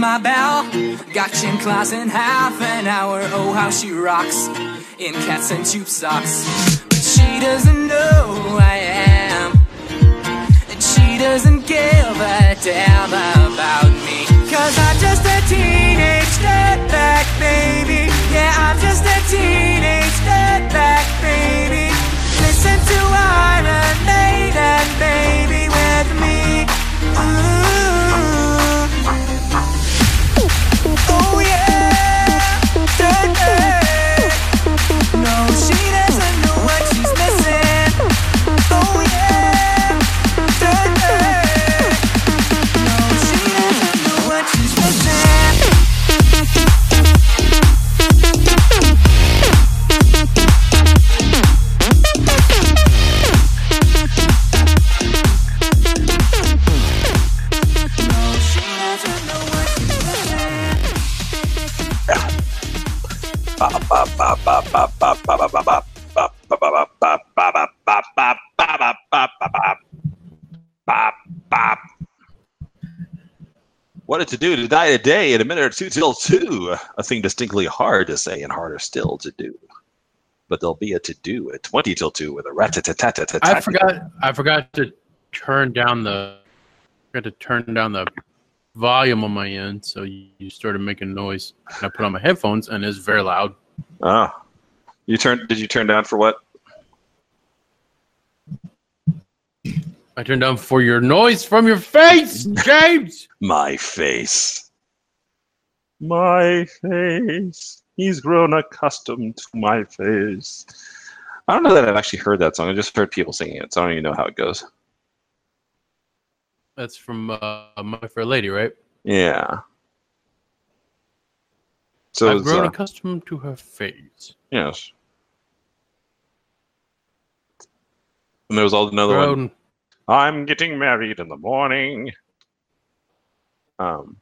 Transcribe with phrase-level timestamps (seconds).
[0.00, 0.64] my bell.
[1.12, 4.48] Got gym class in half an hour, oh how she rocks
[4.98, 6.34] in cats and tube socks.
[6.88, 9.60] But she doesn't know who I am,
[10.70, 14.24] and she doesn't give a damn about me.
[14.48, 18.10] Cause I'm just a teenage dirtbag baby.
[18.32, 21.92] Yeah, I'm just a teenage dirtbag baby.
[22.40, 26.49] Listen to Iron Maiden, baby, with me.
[74.20, 76.76] What to do to die a day in a minute or two till two?
[76.98, 79.58] A thing distinctly hard to say and harder still to do.
[80.48, 82.98] But there'll be a to do at 20 till 2 with a rat tat tat
[82.98, 84.02] tat tat I forgot.
[84.22, 84.92] I forgot to
[85.32, 86.36] turn down the.
[87.12, 88.06] Forgot to turn down the
[88.74, 91.54] volume on my end, so you started making noise.
[91.76, 93.54] And I put on my headphones, and it's very loud.
[94.02, 94.28] Oh.
[95.06, 96.40] You turned did you turn down for what?
[100.16, 103.28] I turned down for your noise from your face, James.
[103.40, 104.70] My face.
[106.00, 107.82] My face.
[107.96, 110.66] He's grown accustomed to my face.
[111.48, 112.68] I don't know that I've actually heard that song.
[112.68, 114.64] I just heard people singing it, so I don't even know how it goes.
[116.76, 118.72] That's from uh, My Fair Lady, right?
[119.04, 119.58] Yeah.
[122.12, 124.34] So I've grown uh, accustomed to her face.
[124.50, 124.90] yes.
[128.48, 129.50] And there was all another one.
[130.10, 132.10] I'm getting married in the morning.
[133.78, 134.16] Um,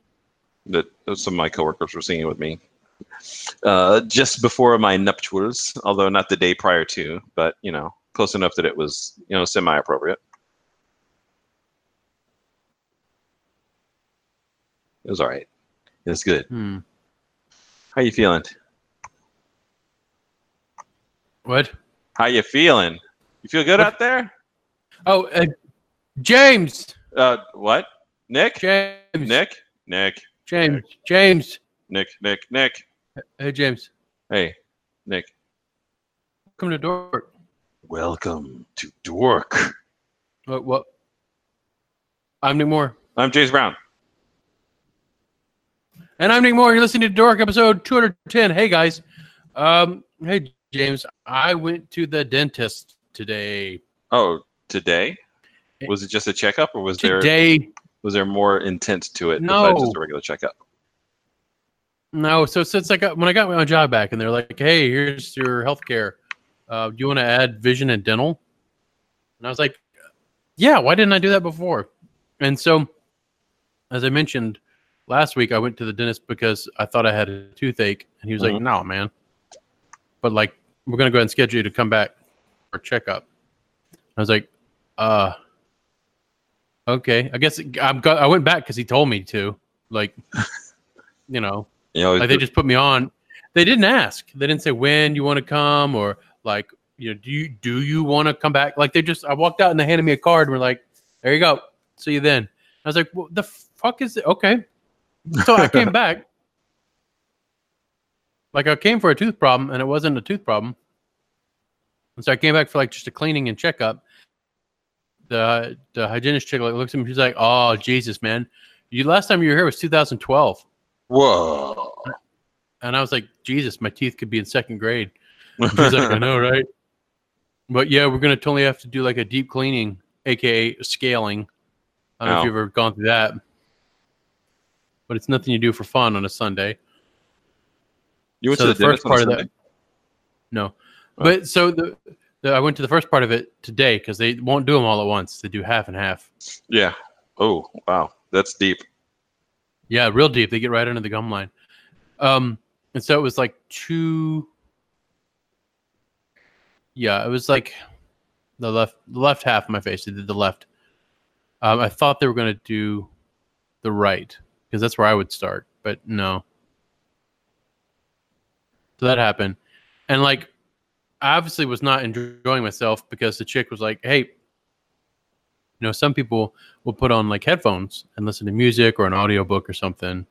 [0.66, 2.60] that that some of my coworkers were singing with me.
[3.62, 8.34] Uh, just before my nuptials, although not the day prior to, but you know, close
[8.34, 10.19] enough that it was you know semi-appropriate.
[15.05, 15.49] It was all right.
[16.05, 16.44] It was good.
[16.49, 16.78] Hmm.
[17.94, 18.43] How you feeling?
[21.44, 21.72] What?
[22.15, 22.99] How you feeling?
[23.43, 23.87] You feel good What?
[23.87, 24.31] out there?
[25.06, 25.47] Oh, uh,
[26.22, 26.94] James.
[27.16, 27.86] Uh, what?
[28.28, 28.56] Knick?
[28.58, 28.96] James.
[29.14, 29.54] Knick?
[29.86, 30.20] Knick?
[30.46, 30.82] James.
[31.06, 31.60] James.
[31.88, 32.08] Knick?
[32.20, 32.40] Knick?
[32.50, 32.72] Knick?
[33.38, 33.90] Hey, James.
[34.30, 34.54] Hey,
[35.06, 35.26] Knick.
[36.46, 37.28] Welcome to Dorque.
[37.88, 39.72] Welcome to Dorque.
[40.46, 40.64] What?
[40.64, 40.84] What?
[42.42, 42.96] I'm Knick Moore.
[43.16, 43.76] I'm James Brown.
[46.18, 46.72] And I'm Knick Moore.
[46.72, 48.50] You're listening to Dorque episode 210.
[48.50, 49.02] Hey, guys.
[49.54, 51.06] Um, hey, James.
[51.26, 53.82] I went to the dentist today.
[54.10, 55.16] Oh, today?
[55.86, 57.20] Was it just a checkup, or was there
[58.02, 59.74] was there more intent to it No.
[59.78, 60.56] just a regular checkup?
[62.12, 64.90] No, so since I got when I got my job back, and they're like, "Hey,
[64.90, 66.16] here's your health care.
[66.68, 68.40] Uh, do you want to add vision and dental?"
[69.38, 69.78] And I was like,
[70.56, 71.90] "Yeah, why didn't I do that before?"
[72.40, 72.88] And so,
[73.90, 74.58] as I mentioned
[75.06, 78.28] last week, I went to the dentist because I thought I had a toothache, and
[78.28, 78.62] he was like, Mhm.
[78.62, 79.10] "No, man,
[80.22, 82.16] but like we're gonna go ahead and schedule you to come back
[82.70, 83.26] for a checkup."
[84.16, 84.50] I was like,
[84.96, 85.34] "Uh,
[86.88, 87.31] okay.
[87.32, 89.56] I guess I'm I went back because he told me to.
[89.90, 90.17] Like,
[91.29, 93.11] you know." You know, like they just put me on.
[93.55, 94.31] They didn't ask.
[94.32, 97.82] They didn't say when you want to come or like you know do you do
[97.82, 98.76] you want to come back?
[98.76, 100.85] Like they just i walked out and they handed me a card and were like
[101.23, 101.61] there you go.
[101.96, 102.49] See you then.
[102.85, 104.25] I was like what the fuck is it?
[104.26, 104.64] Okay.
[105.44, 106.26] So i came back.
[108.52, 110.76] Like i came for a tooth problem and it wasn't a tooth problem.
[112.17, 114.05] And so i came back for like just a cleaning and checkup
[115.28, 118.46] the the hygienist chick like looks at me she's like oh jesus man
[118.90, 120.64] you last time you were here was 2012
[121.08, 121.92] whoa.
[122.82, 125.10] and I was like, Jesus, my teeth could be in second grade.
[125.60, 126.64] She's like, I know, right?
[127.69, 131.46] But yeah, we're gonna totally have to do like a deep cleaning, aka scaling.
[132.19, 133.34] I don't know if you've ever gone through that,
[135.06, 136.78] but it's nothing you do for fun on a Sunday.
[138.40, 139.50] you went so to the the, first part of that,
[140.50, 140.72] no.
[141.19, 141.24] Oh.
[141.24, 141.96] But so the
[142.44, 145.00] I went to the first part of it today because they won't do them all
[145.00, 145.40] at once.
[145.40, 146.31] They do half and half.
[146.69, 146.94] Yeah.
[147.38, 148.11] Oh, wow.
[148.31, 148.79] That's deep.
[149.88, 150.50] Yeah, real deep.
[150.50, 151.50] They get right under the gum line.
[152.20, 152.58] Um,
[152.94, 154.49] and so it was like two.
[156.94, 157.75] Yeah, it was like
[158.58, 160.05] the left, the left half of my face.
[160.05, 160.67] They did the left,
[161.62, 163.08] Um, I thought they were going to do
[163.82, 164.37] the right
[164.69, 166.44] because that's where I would start, but no.
[168.99, 169.56] So that happened,
[170.08, 170.49] and like,
[171.20, 174.26] I obviously was not enjoying myself because the chick was like, "Hey, you
[175.81, 176.55] know, some people
[176.85, 180.26] will put on like headphones and listen to music or an audiobook or something."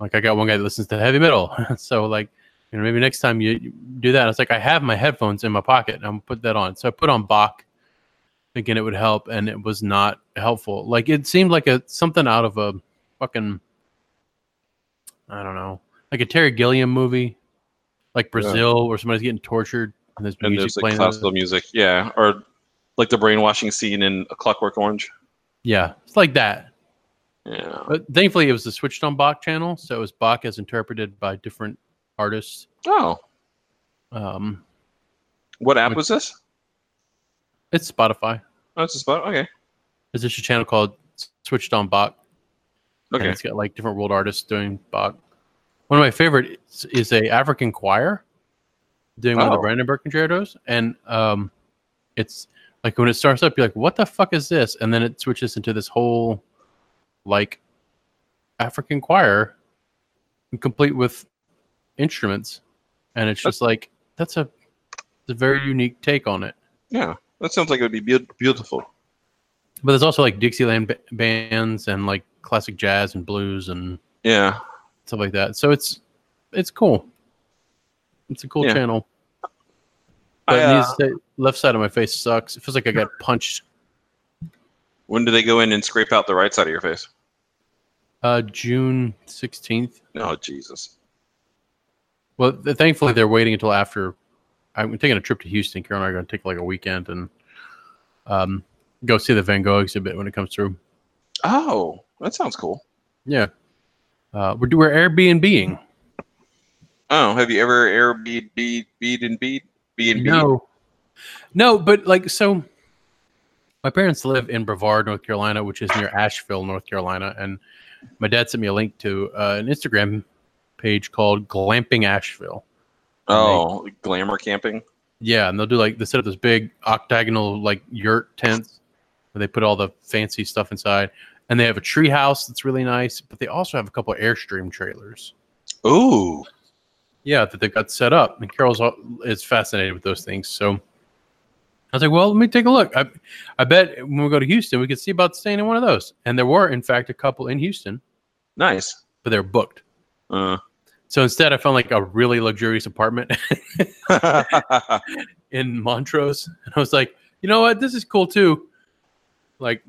[0.00, 2.28] Like I got one guy that listens to heavy metal, so like,
[2.70, 5.44] you know, maybe next time you, you do that, it's like I have my headphones
[5.44, 6.76] in my pocket, I'm gonna put that on.
[6.76, 7.64] So I put on Bach
[8.54, 10.86] thinking it would help, and it was not helpful.
[10.86, 12.74] Like it seemed like a something out of a
[13.18, 13.60] fucking
[15.28, 15.80] I don't know,
[16.12, 17.36] like a Terry Gilliam movie,
[18.16, 20.96] like Brazil, where somebody's getting tortured and there's And music there's like playing.
[20.96, 22.42] classical music, yeah, or
[22.96, 25.08] like the brainwashing scene in A Clockwork Orange.
[25.62, 26.70] Yeah, it's like that.
[27.44, 27.82] Yeah.
[27.86, 31.20] But thankfully, it was the switched on Bach channel, so it was Bach as interpreted
[31.20, 31.78] by different
[32.18, 32.66] artists.
[32.88, 33.18] Oh,
[34.12, 34.64] Um,
[35.58, 36.40] what app Which- was this?
[37.72, 38.40] it's Spotify.
[38.76, 39.26] Oh, it's a spot.
[39.28, 39.46] Okay.
[40.14, 40.96] is this a channel called
[41.44, 42.16] Switched on Bach.
[43.12, 43.30] and Okay.
[43.30, 45.16] it's got like different world artists doing Bach.
[45.88, 48.24] One of my favorites is a African choir
[49.20, 49.62] doing one of the Oh.
[49.62, 51.50] Brandenburg concertos, and um,
[52.16, 52.48] it's
[52.84, 55.20] like when it starts up, you're like, "What the fuck is this?" And then it
[55.20, 56.42] switches into this whole
[57.24, 57.60] like
[58.58, 59.56] African choir,
[60.60, 61.24] complete with
[61.98, 62.60] instruments,
[63.14, 64.48] and it's just like that's a,
[65.28, 66.54] a very unique take on it.
[66.90, 67.14] Yeah.
[67.40, 68.82] That sounds like it would be beau- beautiful.
[69.84, 74.58] But there's also like Dixieland ba- bands and like classic jazz and blues and Yeah.
[75.06, 75.56] Stuff like that.
[75.56, 76.00] So it's
[76.52, 77.06] it's cool.
[78.28, 78.74] It's a cool Yeah.
[78.74, 79.06] channel.
[79.44, 79.48] I,
[80.54, 82.56] But uh, needless to left side of my face sucks.
[82.56, 83.62] It feels like I got punched.
[85.06, 87.08] when do they go in and scrape out the right side of your face?
[88.22, 90.00] Uh, June sixteenth.
[90.16, 90.96] Oh, Jesus.
[92.38, 94.14] Well, th- thankfully they're waiting until after.
[94.74, 95.82] I'm taking a trip to Houston.
[95.82, 97.30] Carol and I are going to take like a weekend and
[98.26, 98.62] um,
[99.06, 100.76] go see the Van Gogh exhibit when it comes through.
[101.44, 102.82] Oh, that sounds cool.
[103.24, 103.46] Yeah,
[104.36, 105.78] uh, we're we're Airbnb-ing.
[107.08, 109.62] Oh, have you ever Airbnb bead and bead?
[109.96, 110.30] B and B?
[110.30, 110.68] No,
[111.54, 112.62] no, but like so.
[113.82, 117.58] My parents live in Brevard, North Carolina, which is near Asheville, North Carolina, and
[118.18, 120.24] my dad sent me a link to uh, an Instagram
[120.76, 122.64] page called Glamping Asheville.
[123.28, 124.82] Oh, like glamour camping.
[125.20, 128.80] Yeah, and they'll do like they set up this big octagonal like yurt tents
[129.32, 131.10] where they put all the fancy stuff inside,
[131.48, 134.12] and they have a tree house that's really nice, but they also have a couple
[134.12, 135.34] of airstream trailers.
[135.86, 136.44] Ooh.
[137.24, 140.48] Yeah, that they've got set up, and Carol's all- is fascinated with those things.
[140.48, 140.78] So I
[141.96, 143.06] was like, "Well, let me take a look." I,
[143.58, 145.82] I bet when we go to Houston, we could see about staying in one of
[145.82, 146.14] those.
[146.24, 148.00] And there were, in fact, a couple in Houston,
[148.56, 149.04] Nice.
[149.24, 149.82] but they're booked.
[150.30, 150.58] Uh,
[151.08, 153.30] So instead, I found like a really luxurious apartment
[155.50, 157.80] in Montrose, and I was like, "You know what?
[157.80, 158.68] This is cool too."
[159.58, 159.82] Like,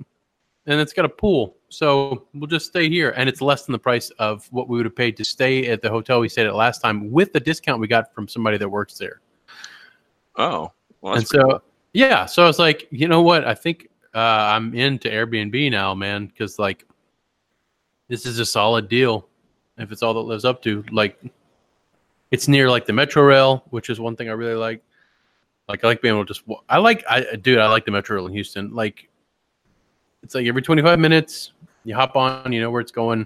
[0.68, 3.80] and it's got a pool, so we'll just stay here, and it's less than the
[3.80, 6.56] price of what we would have paid to stay at the hotel we stayed at
[6.56, 9.22] last time with the discount we got from somebody that works there.
[10.36, 10.72] oh,
[11.02, 11.62] well, and so
[11.94, 13.48] yeah so i was like you know what?
[13.48, 16.86] I think uh, i'm into airbnb now man because like
[18.08, 19.28] this is a solid deal
[19.78, 20.84] if it's all that lives up to.
[20.92, 21.20] Like
[22.32, 24.82] it's near like the metro rail which is one thing i really like.
[25.68, 28.18] Like i like being able to just i like i dude i like the metro
[28.18, 28.74] rail in houston.
[28.74, 29.10] Like
[30.28, 31.54] it's like every 25 minutes
[31.86, 33.26] you hop on you know where it's going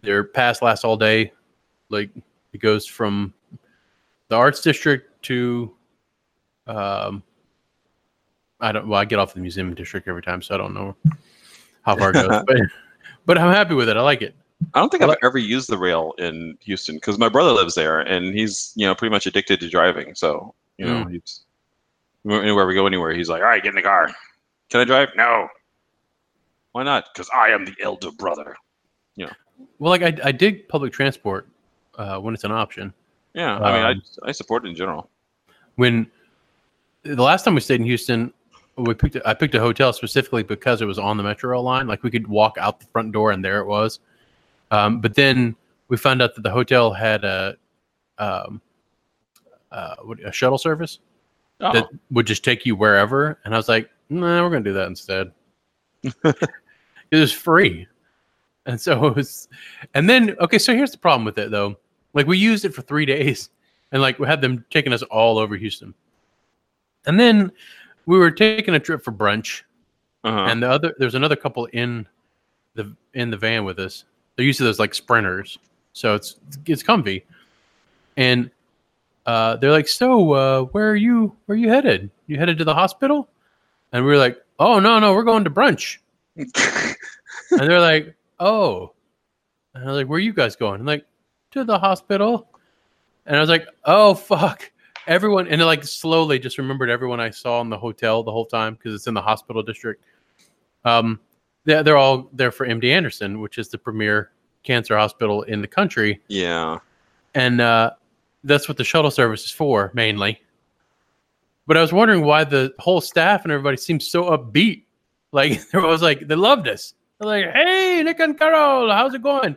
[0.00, 1.30] their pass lasts all day
[1.90, 2.08] like
[2.54, 3.34] it goes from
[4.28, 5.70] the arts district to
[6.66, 7.22] um,
[8.60, 8.88] I don't.
[8.88, 10.94] Well, I get off the museum district every time, so I don't know
[11.82, 12.28] how far it goes.
[12.46, 12.56] but,
[13.26, 13.96] but I'm happy with it.
[13.96, 14.34] I like it.
[14.74, 17.50] I don't think I I've like- ever used the rail in Houston because my brother
[17.50, 20.14] lives there and he's you know pretty much addicted to driving.
[20.14, 21.40] So you know he's
[22.24, 24.08] anywhere we go anywhere, he's like, "All right, get in the car.
[24.70, 25.08] Can I drive?
[25.16, 25.48] No.
[26.72, 27.06] Why not?
[27.12, 28.56] Because I am the elder brother.
[29.16, 29.30] Yeah.
[29.78, 31.48] Well, like I, I dig public transport
[31.98, 32.92] uh, when it's an option.
[33.34, 35.08] Yeah, I mean, Um, I I support it in general.
[35.76, 36.10] When
[37.02, 38.32] the last time we stayed in Houston,
[38.76, 39.16] we picked.
[39.16, 41.86] A, I picked a hotel specifically because it was on the Metro line.
[41.86, 44.00] Like we could walk out the front door, and there it was.
[44.70, 45.54] Um, but then
[45.88, 47.56] we found out that the hotel had a
[48.18, 48.60] um,
[49.70, 50.98] uh, what- a shuttle service.
[51.60, 53.38] Oh, that would just take you wherever.
[53.44, 55.32] And I was like, nah, we're gonna do that instead.
[57.12, 57.86] it was free.
[58.66, 59.48] And so it was
[59.94, 61.76] and then okay, so here's the problem with it though.
[62.14, 63.50] Like we used it for three days
[63.92, 65.94] and like we had them taking us all over Houston.
[67.06, 67.52] And then
[68.06, 69.62] we were taking a trip for brunch
[70.24, 70.46] uh-huh.
[70.48, 72.06] and the other there's another couple in
[72.74, 74.04] the in the van with us.
[74.36, 75.58] They're used to those like sprinters,
[75.92, 77.24] so it's it's comfy.
[78.16, 78.50] And
[79.26, 81.36] uh, they're like, "So, uh, where are you?
[81.46, 82.10] Where are you headed?
[82.26, 83.28] You headed to the hospital?"
[83.92, 85.98] And we were like, "Oh no, no, we're going to brunch."
[86.36, 86.96] and
[87.50, 88.92] they're like, "Oh,"
[89.74, 91.06] and I was like, "Where are you guys going?" I'm like,
[91.52, 92.48] "To the hospital."
[93.26, 94.70] And I was like, "Oh fuck!"
[95.06, 98.74] Everyone, and like slowly just remembered everyone I saw in the hotel the whole time
[98.74, 100.04] because it's in the hospital district.
[100.84, 101.20] Um,
[101.64, 105.66] they're, they're all there for MD Anderson, which is the premier cancer hospital in the
[105.68, 106.78] country, yeah.
[107.34, 107.90] and uh,
[108.44, 110.40] that's what the shuttle service is for mainly.
[111.66, 114.82] But I was wondering why the whole staff and everybody seemed so upbeat.
[115.32, 116.94] Like there was like they loved us.
[117.18, 119.56] They're like, "Hey, Knick and Carol, how's it going?"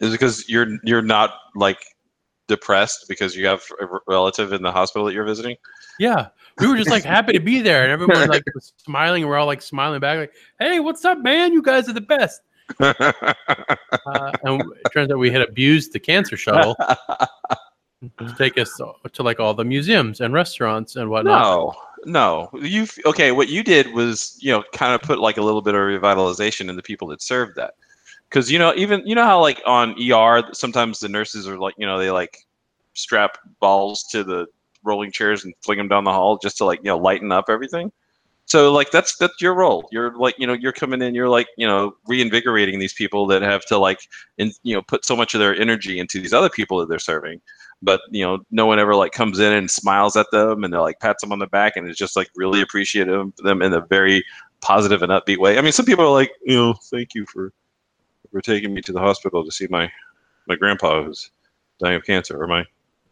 [0.00, 1.78] Is it because you're you're not like
[2.48, 5.56] depressed because you have a relative in the hospital that you're visiting?
[5.98, 6.28] Yeah,
[6.58, 9.26] we were just like happy to be there, and everyone like was smiling.
[9.26, 11.52] We're all like smiling back, like, "Hey, what's up, man?
[11.52, 12.40] You guys are the best."
[12.80, 16.74] Uh, and it turns out we had abused the cancer shuttle
[18.18, 18.80] to take us
[19.12, 21.42] to like all the museums and restaurants and whatnot.
[22.04, 22.60] no, no.
[22.60, 23.32] You okay?
[23.32, 26.68] What you did was you know kind of put like a little bit of revitalization
[26.68, 27.74] in the people that served that.
[28.28, 31.74] Because you know even you know how like on ER sometimes the nurses are like
[31.78, 32.38] you know they like
[32.94, 34.46] strap balls to the
[34.84, 37.46] rolling chairs and fling them down the hall just to like you know lighten up
[37.48, 37.92] everything.
[38.46, 39.88] So like that's that's your role.
[39.92, 41.14] You're like you know you're coming in.
[41.14, 44.00] You're like you know reinvigorating these people that have to like
[44.38, 46.98] in you know put so much of their energy into these other people that they're
[46.98, 47.40] serving.
[47.82, 50.80] But you know no one ever like comes in and smiles at them and they're
[50.80, 53.72] like pats them on the back and is just like really appreciative of them in
[53.72, 54.24] a very
[54.60, 55.58] positive and upbeat way.
[55.58, 57.52] I mean some people are like you know thank you for
[58.30, 59.90] for taking me to the hospital to see my
[60.46, 61.30] my grandpa who's
[61.78, 62.64] dying of cancer or my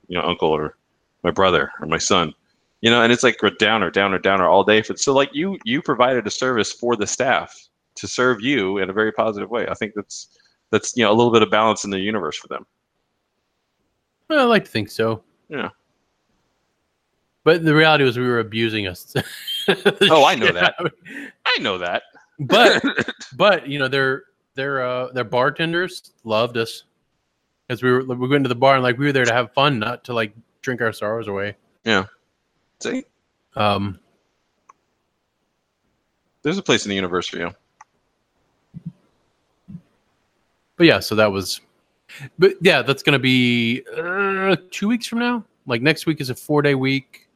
[0.08, 0.76] you know uncle or
[1.22, 2.32] my brother or my son
[2.80, 5.58] you know and it's like a downer downer downer all day for so like you
[5.64, 9.66] you provided a service for the staff to serve you in a very positive way
[9.68, 10.38] i think that's
[10.70, 12.64] that's you know a little bit of balance in the universe for them
[14.30, 15.22] Well, I like to think so.
[15.48, 15.70] Yeah.
[17.42, 19.14] But the reality was we were abusing us.
[19.68, 20.74] Oh, I know that.
[21.46, 22.02] i know that
[22.40, 22.82] But
[23.36, 26.84] but you know their their uh their bartenders loved us
[27.68, 29.52] because we were we went to the bar and like we were there to have
[29.52, 30.32] fun, not to like
[30.62, 31.56] drink our sorrows away.
[31.84, 32.06] Yeah.
[32.80, 33.04] See
[33.54, 34.00] Um,
[36.42, 37.54] there's a place in the universe for you
[40.76, 41.60] but yeah, so that was.
[42.38, 45.44] But yeah, that's gonna be uh, two weeks from now.
[45.66, 47.28] Like next week is a four day week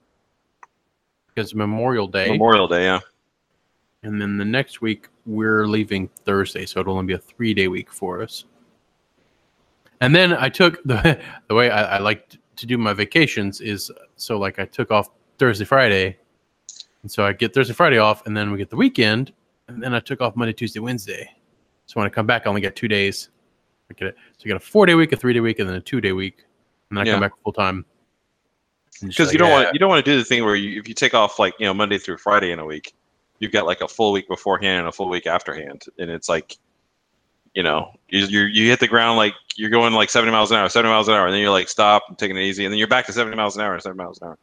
[1.28, 3.00] because Memorial Day, memorial day yeah
[4.04, 7.68] and then the next week we're leaving Thursday, so it'll only be a three day
[7.68, 8.44] week for us.
[10.00, 13.90] And then I took the the way I, I like to do my vacations is
[14.16, 16.16] so like I took off Thursday, Friday,
[17.02, 19.32] and so I get Thursday, Friday off, and then we get the weekend,
[19.68, 21.28] and then I took off Monday, Tuesday, Wednesday.
[21.86, 23.30] So when I come back, I only get two days.
[23.90, 24.16] I get it.
[24.36, 26.00] So you got a four day week, a three day week, and then a two
[26.00, 26.44] day week,
[26.90, 27.14] and then I Yeah.
[27.14, 27.84] come back full time.
[29.00, 29.64] Because like, you don't yeah.
[29.64, 31.54] want you don't want to do the thing where you, if you take off like
[31.58, 32.94] you know Monday through Friday in a week,
[33.38, 36.56] you've got like a full week beforehand and a full week afterhand, and it's like,
[37.54, 40.58] you know, you you, you hit the ground like you're going like 70 miles an
[40.58, 42.72] hour, 70 miles an hour, and then you're like stop, and taking it easy, and
[42.72, 44.38] then you're back to 70 miles an hour, 70 miles an hour.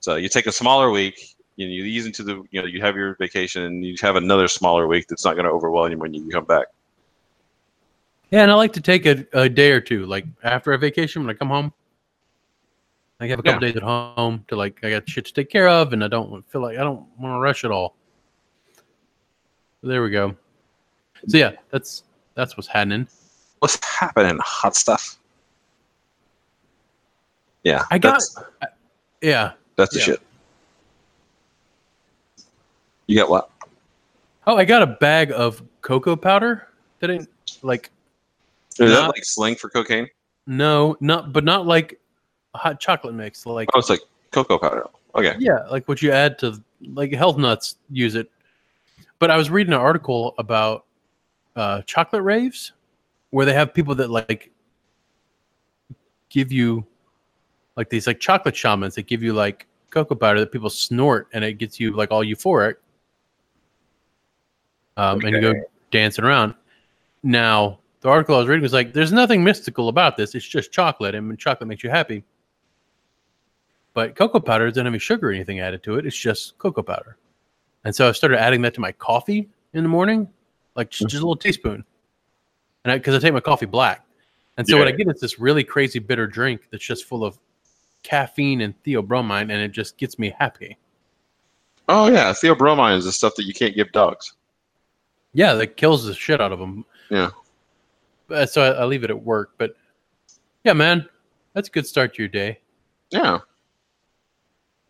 [0.00, 2.80] So you take a smaller week, you, know, you ease into the you know you
[2.82, 5.98] have your vacation, and you have another smaller week that's not going to overwhelm you
[5.98, 6.66] when you come back.
[8.30, 11.22] Yeah, and I like to take a, a day or two, like after a vacation
[11.22, 11.72] when I come home.
[13.18, 15.68] I have a couple days at home to like I got shit to take care
[15.68, 17.94] of, and I don't feel like I don't want to rush at all.
[19.82, 20.34] There we go.
[21.28, 23.06] So yeah, that's that's what's happening.
[23.58, 25.18] What's happening, hot stuff?
[27.62, 28.36] Yeah, I got- that's,
[29.20, 29.52] Yeah.
[29.76, 30.04] that's the yeah.
[30.06, 30.20] shit.
[33.06, 33.50] You got what?
[34.46, 36.68] Oh, I got a bag of cocoa powder
[37.00, 37.20] that I
[37.62, 37.90] like.
[38.78, 40.08] Is that like slang for cocaine?
[40.46, 42.00] No, not but not like
[42.54, 43.46] hot chocolate mix.
[43.46, 44.00] Like Oh, it's like
[44.30, 44.86] cocoa powder.
[45.14, 45.34] Okay.
[45.38, 46.62] Yeah, like what you add to
[46.94, 48.30] like health nuts use it.
[49.18, 50.86] But I was reading an article about
[51.56, 52.72] uh, chocolate raves
[53.30, 54.50] where they have people that like
[56.28, 56.86] give you
[57.76, 61.44] like these like chocolate shamans that give you like cocoa powder that people snort and
[61.44, 62.76] it gets you like all euphoric.
[64.96, 65.54] Um, and you go
[65.90, 66.54] dancing around.
[67.22, 70.34] Now, the article I was reading was like, there's nothing mystical about this.
[70.34, 72.24] It's just chocolate, and chocolate makes you happy.
[73.92, 76.06] But cocoa powder doesn't have any sugar or anything added to it.
[76.06, 77.16] It's just cocoa powder.
[77.84, 80.28] And so I started adding that to my coffee in the morning,
[80.76, 81.84] like just, just a little teaspoon.
[82.84, 84.06] And because I, take my coffee black.
[84.56, 87.38] And so what I get is this really crazy bitter drink that's just full of
[88.02, 90.76] caffeine and theobromine, and it just gets me happy.
[91.88, 94.34] Oh yeah, theobromine is the stuff that you can't give dogs.
[95.32, 96.84] Yeah, that kills the shit out of them.
[97.10, 97.30] Yeah.
[98.30, 99.50] But, so I, I leave it at work.
[99.58, 99.74] But
[100.64, 101.06] yeah, man,
[101.52, 102.60] that's a good start to your day.
[103.10, 103.40] Yeah.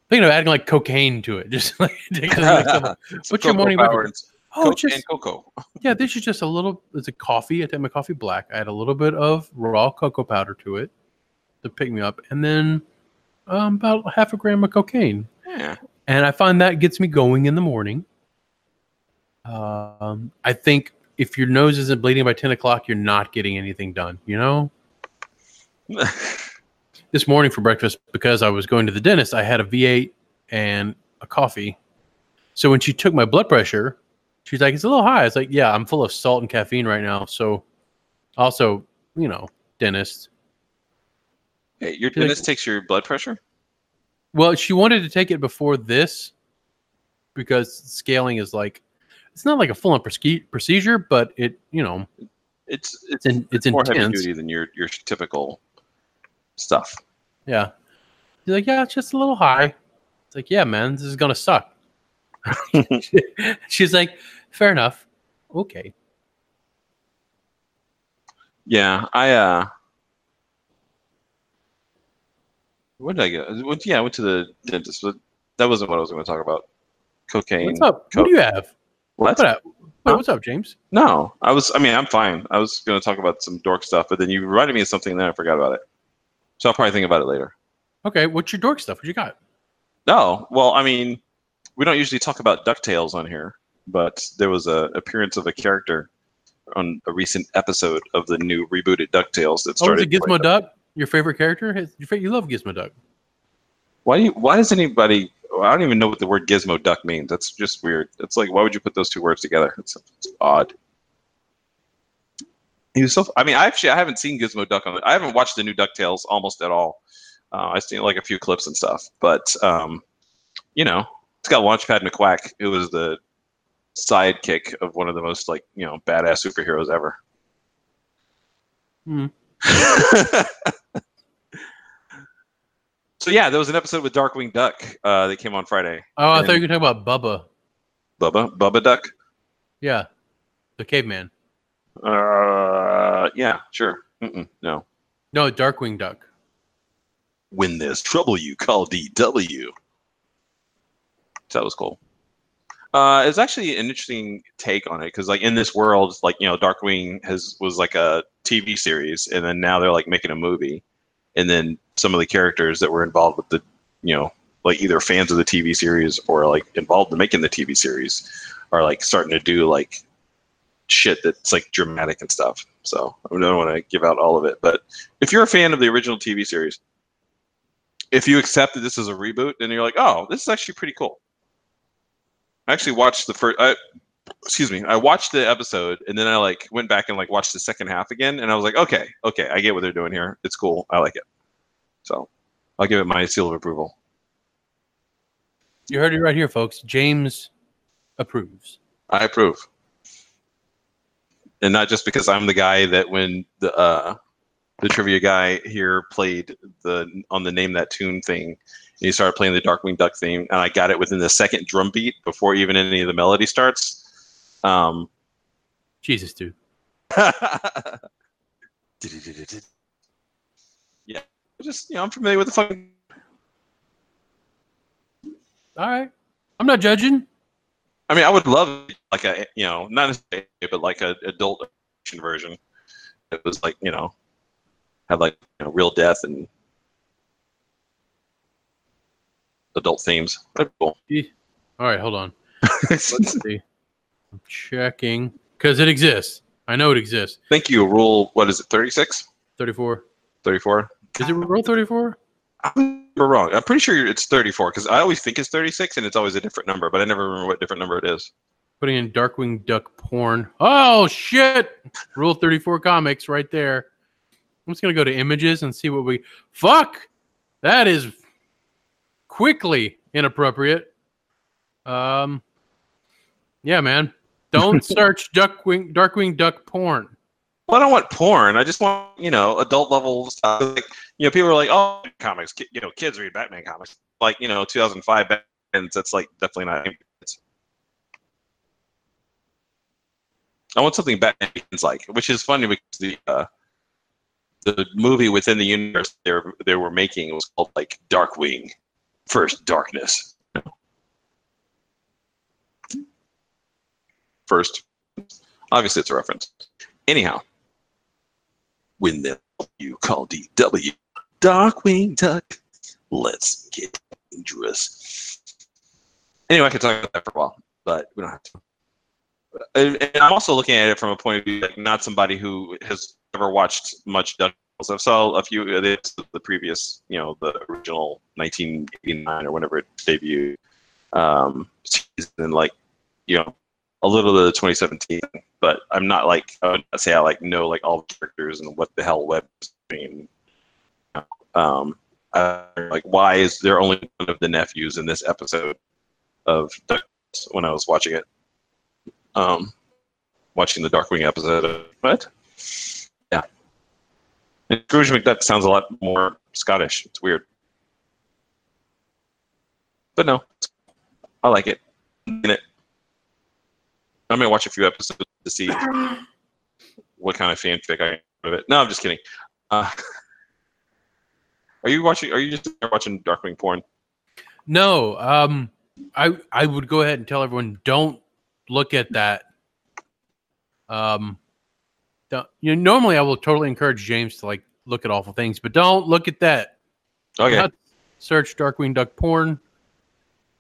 [0.08, 2.96] Thinking of adding like cocaine to it, just like, take some- like
[3.28, 4.32] What's your morning Power breakfast?
[4.54, 5.52] oh, Coke just and cocoa.
[5.80, 5.94] yeah.
[5.94, 6.82] This is just a little.
[6.94, 7.62] It's a coffee.
[7.64, 8.48] I take my coffee black.
[8.52, 10.90] I add a little bit of raw cocoa powder to it
[11.62, 12.82] to pick me up, and then
[13.46, 15.26] um, about half a gram of cocaine.
[15.46, 15.76] Yeah.
[16.06, 18.04] and I find that gets me going in the morning.
[19.44, 23.92] Um, I think if your nose isn't bleeding by ten o'clock, you're not getting anything
[23.92, 24.18] done.
[24.24, 24.70] You know,
[27.12, 30.12] this morning for breakfast because I was going to the dentist, I had a V8
[30.48, 31.78] and a coffee.
[32.54, 33.98] So when she took my blood pressure,
[34.44, 36.86] she's like, "It's a little high." It's like, "Yeah, I'm full of salt and caffeine
[36.86, 37.64] right now." So,
[38.38, 38.82] also,
[39.14, 39.46] you know,
[39.78, 40.30] dentist.
[41.80, 43.38] Hey, your like- dentist takes your blood pressure?
[44.32, 46.32] Well, she wanted to take it before this
[47.34, 48.80] because scaling is like
[49.40, 52.06] it's not like a full on procedure, but it you know
[52.66, 54.20] It's it's, it's in, it's more heavy intense.
[54.20, 55.62] duty than your your typical
[56.56, 56.94] stuff.
[57.46, 57.70] Yeah,
[58.44, 59.74] she's like, yeah, it's just a little high.
[60.26, 61.74] It's like, yeah, man, this is gonna suck.
[63.68, 64.18] She's like,
[64.50, 65.06] fair enough.
[65.54, 65.94] Okay.
[68.66, 69.66] Yeah, I uh
[72.98, 75.16] Where did I went- yeah, I went to the dentist, but
[75.56, 76.68] that wasn't what I was going to talk about.
[77.32, 77.66] Cocaine.
[77.66, 78.12] What's up?
[78.12, 78.24] Coke.
[78.24, 78.74] What do you have?
[79.20, 79.36] What?
[79.36, 79.62] What up?
[80.06, 80.76] Wait, what's up, James?
[80.92, 81.70] No, I was.
[81.74, 82.46] I mean, I'm fine.
[82.50, 84.88] I was going to talk about some dork stuff, but then you reminded me of
[84.88, 85.80] something, and then I forgot about it.
[86.56, 87.54] So I'll probably think about it later.
[88.06, 88.96] Okay, what's your dork stuff?
[88.96, 89.36] What you got?
[90.06, 91.20] No, well, I mean,
[91.76, 95.52] we don't usually talk about Ducktales on here, but there was a appearance of a
[95.52, 96.08] character
[96.74, 99.84] on a recent episode of the new rebooted Ducktales that oh, started.
[99.84, 100.14] Oh, was started.
[100.14, 100.72] it Gizmo Duck?
[100.94, 101.86] Your favorite character?
[101.98, 102.92] You love Gizmo Duck.
[104.04, 104.16] Why?
[104.16, 105.30] Do you, why does anybody?
[105.58, 107.28] I don't even know what the word Gizmo Duck means.
[107.28, 108.08] That's just weird.
[108.20, 109.74] It's like, why would you put those two words together?
[109.78, 110.72] It's, it's odd.
[112.94, 113.26] He was so.
[113.36, 115.00] I mean, I actually I haven't seen Gizmo Duck on.
[115.04, 117.02] I haven't watched the new Ducktales almost at all.
[117.52, 120.02] Uh, I've seen like a few clips and stuff, but um,
[120.74, 121.04] you know,
[121.38, 123.18] it's got Launchpad McQuack, who was the
[123.96, 127.16] sidekick of one of the most like you know badass superheroes ever.
[129.04, 129.26] Hmm.
[133.30, 136.04] so yeah, there was an episode with Darkwing Duck uh, that came on Friday.
[136.16, 137.44] Oh, I And- thought you were talking about Bubba.
[138.20, 139.08] Bubba, Bubba Duck.
[139.80, 140.04] Yeah,
[140.76, 141.30] the caveman.
[142.02, 144.00] Uh, yeah, sure.
[144.22, 144.84] Mm-mm, no.
[145.32, 146.26] No, Darkwing Duck.
[147.50, 149.66] When there's trouble, you call DW.
[151.48, 151.98] So that was cool.
[152.92, 156.46] Uh, it's actually an interesting take on it because, like, in this world, like you
[156.48, 160.36] know, Darkwing has was like a TV series, and then now they're like making a
[160.36, 160.82] movie,
[161.36, 163.62] and then some of the characters that were involved with the,
[164.02, 164.32] you know,
[164.64, 168.28] like either fans of the TV series or like involved in making the TV series,
[168.72, 170.02] are like starting to do like
[170.86, 172.64] shit that's like dramatic and stuff.
[172.82, 174.82] So I don't want to give out all of it, but
[175.20, 176.80] if you're a fan of the original TV series,
[178.10, 180.74] if you accept that this is a reboot, then you're like, oh, this is actually
[180.74, 181.20] pretty cool.
[182.66, 183.56] I actually watched the first.
[183.60, 183.76] I,
[184.44, 184.82] excuse me.
[184.84, 187.88] I watched the episode and then I like went back and like watched the second
[187.88, 190.38] half again, and I was like, okay, okay, I get what they're doing here.
[190.44, 190.86] It's cool.
[190.90, 191.24] I like it.
[192.02, 192.28] So
[192.78, 193.96] I'll give it my seal of approval.
[195.88, 196.80] You heard it right here, folks.
[196.82, 197.50] James
[198.18, 198.78] approves.
[199.10, 199.56] I approve.
[201.62, 204.14] And not just because I'm the guy that when the uh,
[204.80, 208.56] the trivia guy here played the on the name that tune thing, and
[209.00, 211.90] he started playing the Darkwing Duck theme, and I got it within the second drum
[211.90, 214.58] beat before even any of the melody starts.
[214.64, 215.08] Um,
[216.00, 216.54] Jesus, dude.
[221.62, 222.90] just you know, I'm familiar with the fucking.
[225.76, 226.10] All right.
[226.58, 227.26] I'm not judging.
[228.08, 231.70] I mean, I would love like a you know not necessarily, but like a adult
[232.16, 232.56] version.
[233.32, 234.12] It was like you know
[235.08, 236.46] had like you know, real death and
[239.76, 240.38] adult themes.
[240.56, 240.96] Cool.
[241.78, 242.32] All right, hold on.
[242.90, 243.60] Let's see.
[244.32, 246.42] I'm checking because it exists.
[246.68, 247.38] I know it exists.
[247.48, 247.86] Thank you.
[247.86, 248.66] Rule what is it?
[248.66, 249.28] 36?
[249.58, 250.04] 34.
[250.44, 250.88] 34?
[251.18, 252.18] Is it rule 34?
[252.64, 253.52] I'm wrong.
[253.52, 256.40] I'm pretty sure it's 34 because I always think it's 36 and it's always a
[256.40, 258.32] different number, but I never remember what different number it is.
[258.80, 260.48] Putting in Darkwing Duck porn.
[260.58, 261.78] Oh shit!
[262.16, 263.86] Rule 34 comics right there.
[264.66, 266.22] I'm just gonna go to images and see what we.
[266.52, 267.08] Fuck!
[267.62, 268.08] That is
[269.28, 270.94] quickly inappropriate.
[271.84, 272.42] Um.
[273.62, 274.14] Yeah, man.
[274.50, 277.16] Don't search Duckwing Darkwing Duck porn.
[277.70, 278.56] Well, I don't want porn.
[278.56, 280.60] I just want, you know, adult level stuff.
[280.60, 280.84] Like,
[281.18, 283.96] you know, people are like, oh, comics, you know, kids read Batman comics.
[284.20, 286.88] Like, you know, 2005 Batman, that's like definitely not.
[290.76, 293.44] I want something Batman is like, which is funny because the uh,
[294.64, 298.68] the movie within the universe they were, they were making was called like Darkwing,
[299.28, 300.34] First darkness.
[304.48, 304.82] First,
[305.70, 306.52] obviously it's a reference.
[307.06, 307.42] Anyhow,
[309.00, 309.24] when
[309.78, 310.94] you call DW,
[311.40, 312.58] Darkwing Duck,
[313.10, 313.98] let's get
[314.30, 315.40] dangerous.
[316.48, 318.60] Anyway, I could talk about that for a while, but we don't have to.
[319.74, 322.36] And, and I'm also looking at it from a point of view like not somebody
[322.36, 324.54] who has ever watched much Duck
[324.88, 329.78] I've saw a few of the, the previous, you know, the original 1989 or whenever
[329.78, 330.56] it debuted,
[331.12, 332.70] um, season, like,
[333.26, 333.54] you know,
[334.02, 335.20] a little bit of 2017.
[335.60, 338.76] But I'm not like I would say I like know like all the characters and
[338.76, 339.46] what the hell web
[339.88, 340.28] doing.
[341.54, 341.96] Um,
[342.34, 345.76] like why is there only one of the nephews in this episode
[346.46, 346.72] of
[347.50, 348.24] when I was watching it?
[349.34, 349.72] Um,
[350.54, 351.64] watching the Darkwing episode.
[351.64, 352.26] Of, what?
[353.32, 353.42] Yeah,
[354.70, 357.04] and Scrooge McDuck sounds a lot more Scottish.
[357.06, 357.44] It's weird.
[360.14, 360.42] But no,
[361.42, 361.80] I like it.
[362.26, 362.60] In it.
[364.30, 365.68] I'm gonna watch a few episodes to see
[367.16, 368.64] what kind of fanfic I of it.
[368.68, 369.18] No, I'm just kidding.
[369.70, 369.90] Uh,
[371.84, 372.32] are you watching?
[372.32, 373.82] Are you just watching Darkwing porn?
[374.66, 375.18] No.
[375.18, 375.70] Um,
[376.14, 378.20] I I would go ahead and tell everyone don't
[378.68, 379.44] look at that.
[380.88, 381.38] Um,
[382.30, 385.58] don't, you know, normally I will totally encourage James to like look at awful things,
[385.58, 386.78] but don't look at that.
[387.38, 387.56] Okay.
[387.56, 387.72] Not
[388.18, 389.58] search Darkwing Duck porn.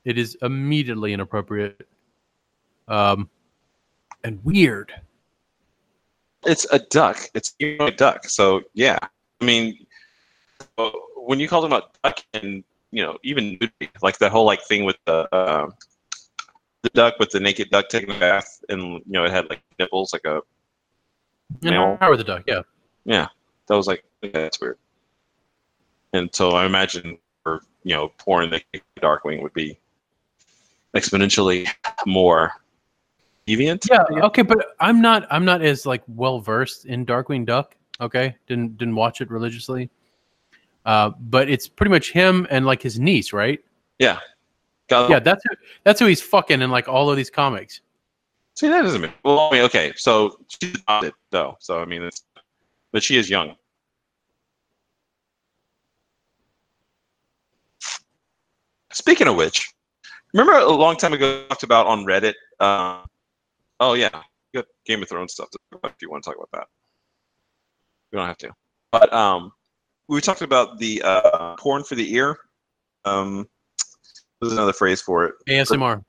[0.04, 1.86] It is immediately inappropriate.
[2.88, 3.28] Um,
[4.24, 4.92] and weird.
[6.44, 7.18] It's a duck.
[7.34, 8.24] It's a duck.
[8.24, 8.98] So yeah,
[9.40, 9.86] I mean,
[10.78, 13.58] uh, when you call them a duck, and you know, even
[14.02, 15.66] like the whole like thing with the uh,
[16.82, 19.62] the duck with the naked duck taking a bath, and you know, it had like
[19.78, 20.40] nipples, like a
[21.62, 21.98] And Male.
[22.00, 22.62] Howard the Duck, yeah.
[23.04, 23.26] yeah.
[23.68, 24.78] That was like yeah, that's weird.
[26.12, 28.62] And so I imagine for you know, porn the
[29.00, 29.78] Darkwing would be
[30.96, 31.68] exponentially
[32.06, 32.52] more
[33.46, 33.86] deviant.
[33.90, 37.76] Yeah, okay, but I'm not I'm not as like well versed in Darkwing Duck.
[38.00, 39.90] Okay, didn't didn't watch it religiously.
[40.86, 43.62] Uh, but it's pretty much him and like his niece, right?
[43.98, 44.18] Yeah.
[44.88, 47.80] Got Yeah, that's who, that's who he's fucking in like all of these comics.
[48.54, 49.12] See, that doesn't mean.
[49.24, 52.24] Well, I mean, okay, so she's adopted though, so I mean, it's,
[52.92, 53.54] but she is young.
[58.92, 59.72] Speaking of which,
[60.34, 62.34] remember a long time ago we talked about on Reddit?
[62.58, 63.02] Uh,
[63.80, 66.30] oh yeah, you got Game of Thrones stuff to talk about if you want to
[66.30, 66.66] talk about that.
[68.12, 68.52] We don't have to,
[68.92, 69.52] but um,
[70.08, 72.38] we talked about the uh, porn for the ear.
[73.04, 73.48] Um,
[74.40, 75.34] there's another phrase for it.
[75.48, 76.04] ASMR.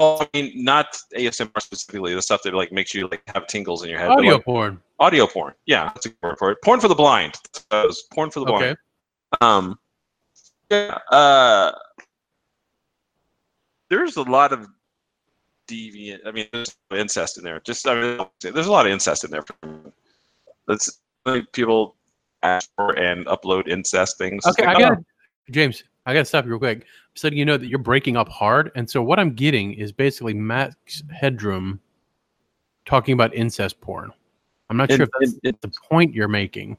[0.00, 2.14] Well, I mean, not ASMR specifically.
[2.14, 4.08] The stuff that like makes you like have tingles in your head.
[4.08, 4.80] but, Audio like, porn.
[5.00, 5.54] audio porn.
[5.66, 6.58] Yeah, that's a good word for it.
[6.62, 7.34] Porn for the blind.
[7.70, 8.64] That was porn for the blind.
[8.64, 8.76] Okay.
[9.40, 9.78] Um,
[10.70, 10.98] yeah.
[11.10, 11.72] Uh,
[13.90, 14.68] there's a lot of
[15.68, 16.18] deviant.
[16.26, 17.60] I mean, there's incest in there.
[17.60, 19.44] Just I mean, there's a lot of incest in there.
[21.24, 21.96] Think people
[22.42, 24.46] ask for and upload incest things.
[24.46, 24.98] Okay, I got
[25.50, 25.84] James.
[26.06, 26.86] I got to stop you real quick.
[27.14, 30.34] So you know that you're breaking up hard, and so what I'm getting is basically
[30.34, 31.80] Max Headroom
[32.86, 34.10] talking about incest porn.
[34.70, 36.76] I'm not sure if that's in- in- the point you're making.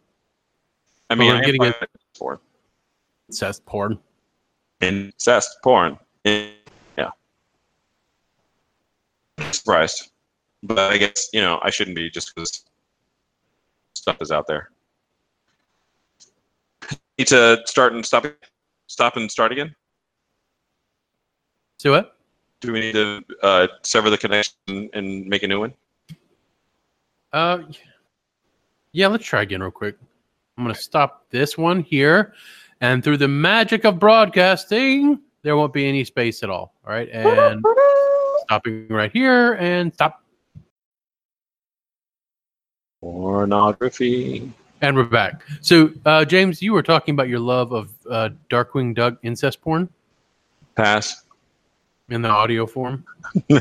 [1.10, 2.40] I mean, we're I am getting it- with porn.
[3.28, 4.00] Incest porn.
[4.82, 6.00] incest porn.
[9.52, 10.12] Surprised.
[10.64, 12.64] But I guess, you know, I shouldn't be just because
[13.96, 14.70] stuff is out there.
[17.18, 18.26] Need to start and stop
[18.88, 19.76] stop and start again?
[21.78, 22.18] So what?
[22.62, 25.74] Do we need to uh, sever the connection and make a new one?
[27.32, 27.60] Uh,
[28.92, 29.08] yeah.
[29.08, 29.96] Let's try again real quick.
[30.58, 32.34] I'm gonna stop this one here,
[32.82, 36.74] and through the magic of broadcasting, there won't be any space at all.
[36.86, 37.64] All right, and
[38.50, 40.24] stopping right here, and stop.
[43.00, 44.52] Pornography.
[44.82, 45.44] And we're back.
[45.62, 49.88] So, uh, James, you were talking about your love of uh, Darkwing Duck incest porn
[50.76, 51.26] Pass.
[52.10, 53.06] in the audio form.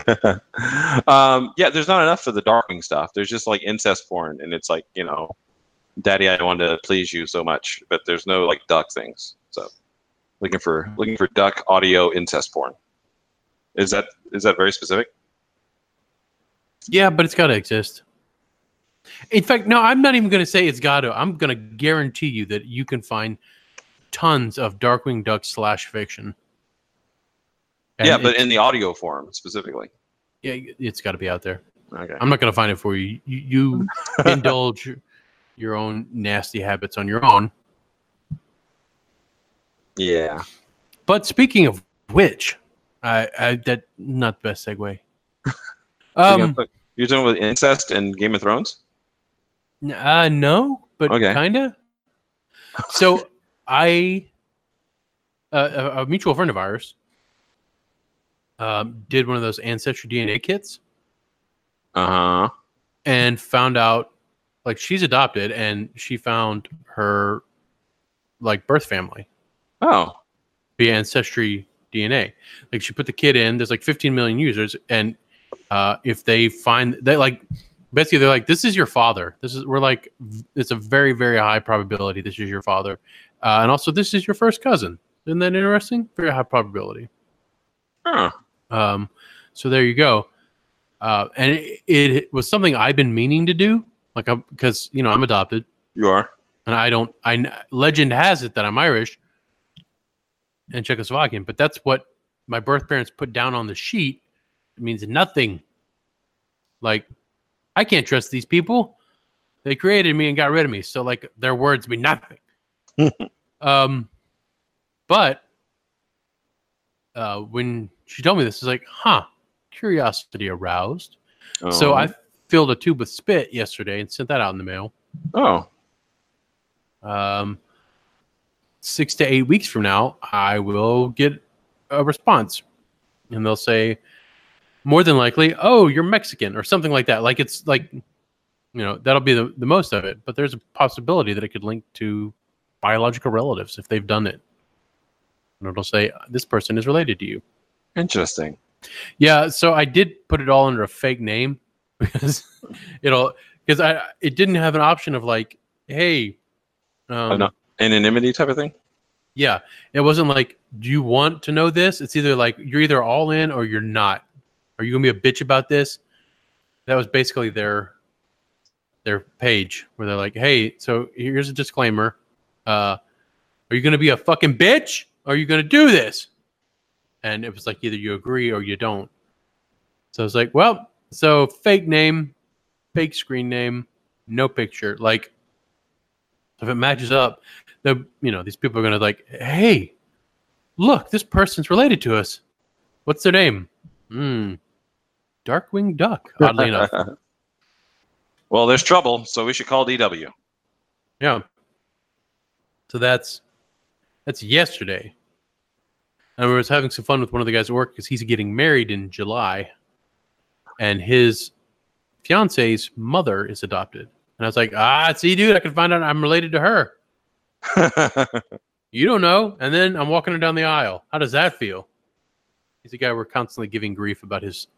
[1.06, 3.10] um, yeah, there's not enough for the Darkwing stuff.
[3.14, 5.36] There's just like incest porn, and it's like you know,
[6.00, 9.36] Daddy, I want to please you so much, but there's no like duck things.
[9.50, 9.68] So,
[10.40, 12.72] looking for looking for duck audio incest porn.
[13.74, 15.08] Is that is that very specific?
[16.88, 18.02] Yeah, but it's got to exist.
[19.30, 21.18] In fact, no, I'm not even going to say it's got to.
[21.18, 23.38] I'm going to guarantee you that you can find
[24.10, 26.34] tons of Darkwing Duck slash fiction.
[27.98, 29.88] And yeah, but in the audio form specifically.
[30.42, 31.62] yeah, it's got to be out there.
[31.92, 32.14] Okay.
[32.20, 33.20] I'm not going to find it for you.
[33.24, 33.88] You, you
[34.26, 34.88] indulge
[35.56, 37.50] your own nasty habits on your own.
[39.96, 40.44] Yeah.
[41.06, 42.56] but speaking of which,
[43.02, 44.98] I, I that not the best segue.
[46.16, 46.56] Um,
[46.96, 48.78] You're talking about incest and Game of Thrones?
[49.94, 51.32] Uh, no, but Okay.
[51.32, 51.76] kinda.
[52.90, 53.28] So
[53.68, 54.26] I,
[55.52, 56.96] uh, a, a mutual friend of ours,
[58.58, 60.80] um, did one of those ancestry DNA kits
[61.94, 62.48] Uh huh.
[63.04, 64.14] and found out,
[64.64, 67.42] like, she's adopted, and she found her,
[68.40, 69.28] like, birth family
[69.82, 70.14] Oh.
[70.78, 72.32] via ancestry DNA.
[72.72, 73.56] Like, she put the kid in.
[73.58, 75.16] There's like 15 million users, and
[75.70, 77.42] uh, if they find they like
[77.94, 80.12] basically they're like this is your father this is we're like
[80.54, 82.98] it's a very very high probability this is your father
[83.42, 87.08] uh, and also this is your first cousin isn't that interesting very high probability
[88.04, 88.30] Huh.
[88.70, 89.08] um,
[89.54, 90.28] so there you go
[91.00, 93.82] uh, and it, it was something i've been meaning to do
[94.14, 96.28] like because you know i'm adopted You are.
[96.66, 99.18] and i don't i legend has it that i'm irish
[100.72, 102.04] and czechoslovakian but that's what
[102.46, 104.22] my birth parents put down on the sheet.
[104.76, 105.60] It means nothing.
[106.80, 107.06] Like
[107.76, 108.96] i can't trust these people.
[109.64, 110.80] They created me and got rid of me.
[110.82, 112.38] So like their words mean nothing.
[113.60, 114.08] Um
[115.08, 115.42] but
[117.16, 119.24] uh when she told me this is like huh
[119.72, 121.16] curiosity aroused.
[121.70, 121.94] So Oh.
[121.94, 122.08] i
[122.48, 124.92] filled a tube with spit yesterday and sent that out in the mail.
[125.34, 125.68] Oh.
[127.02, 127.58] um,
[128.88, 131.42] six to eight weeks from now, I will get
[131.90, 132.62] a response,
[133.30, 133.98] and they'll say,
[134.84, 137.22] more than likely, "Oh, you're Mexican" or something like that.
[137.22, 138.02] Like it's like, you
[138.72, 140.18] know, that'll be the, the most of it.
[140.24, 142.32] But there's a possibility that it could link to
[142.80, 144.40] biological relatives if they've done it,
[145.60, 147.42] and it'll say this person is related to you.
[147.96, 148.56] Interesting.
[149.18, 151.58] Yeah, so I did put it all under a fake name
[151.98, 152.44] because
[153.02, 153.32] it'll
[153.66, 156.38] because I it didn't have an option of like, hey,
[157.08, 158.72] um, Anonymity type of thing?
[159.34, 159.60] Yeah,
[159.92, 162.00] it wasn't like, do you want to know this?
[162.00, 164.24] It's either like you're either all in or you're not.
[164.78, 166.00] Are you gonna be a bitch about this?
[166.86, 167.92] That was basically their
[169.04, 172.16] their page where they're like, hey, so here's a disclaimer.
[172.66, 172.96] Uh,
[173.70, 175.04] are you gonna be a fucking bitch?
[175.24, 176.28] Or are you gonna do this?
[177.22, 179.10] And it was like either you agree or you don't.
[180.12, 182.34] So I was like, well, so fake name,
[182.94, 183.86] fake screen name,
[184.26, 184.96] no picture.
[184.98, 185.32] Like,
[186.60, 187.42] if it matches up,
[187.82, 189.94] the you know these people are gonna like, hey,
[190.76, 192.40] look, this person's related to us.
[193.04, 193.68] What's their name?
[194.10, 194.54] Hmm,
[195.44, 196.30] Darkwing Duck.
[196.40, 196.90] Oddly enough,
[198.50, 200.28] well, there's trouble, so we should call DW.
[201.20, 201.40] yeah.
[202.90, 203.42] So that's
[204.24, 205.14] that's yesterday,
[206.38, 208.22] and I was having some fun with one of the guys at work because he's
[208.22, 209.70] getting married in July,
[210.80, 211.50] and his
[212.24, 214.02] fiance's mother is adopted,
[214.38, 216.94] and I was like, ah, see, dude, I can find out I'm related to her.
[218.90, 219.56] You don't know.
[219.60, 221.04] And then I'm walking her down the aisle.
[221.12, 221.86] How does that feel?
[222.82, 224.68] He's a guy we're constantly giving grief about his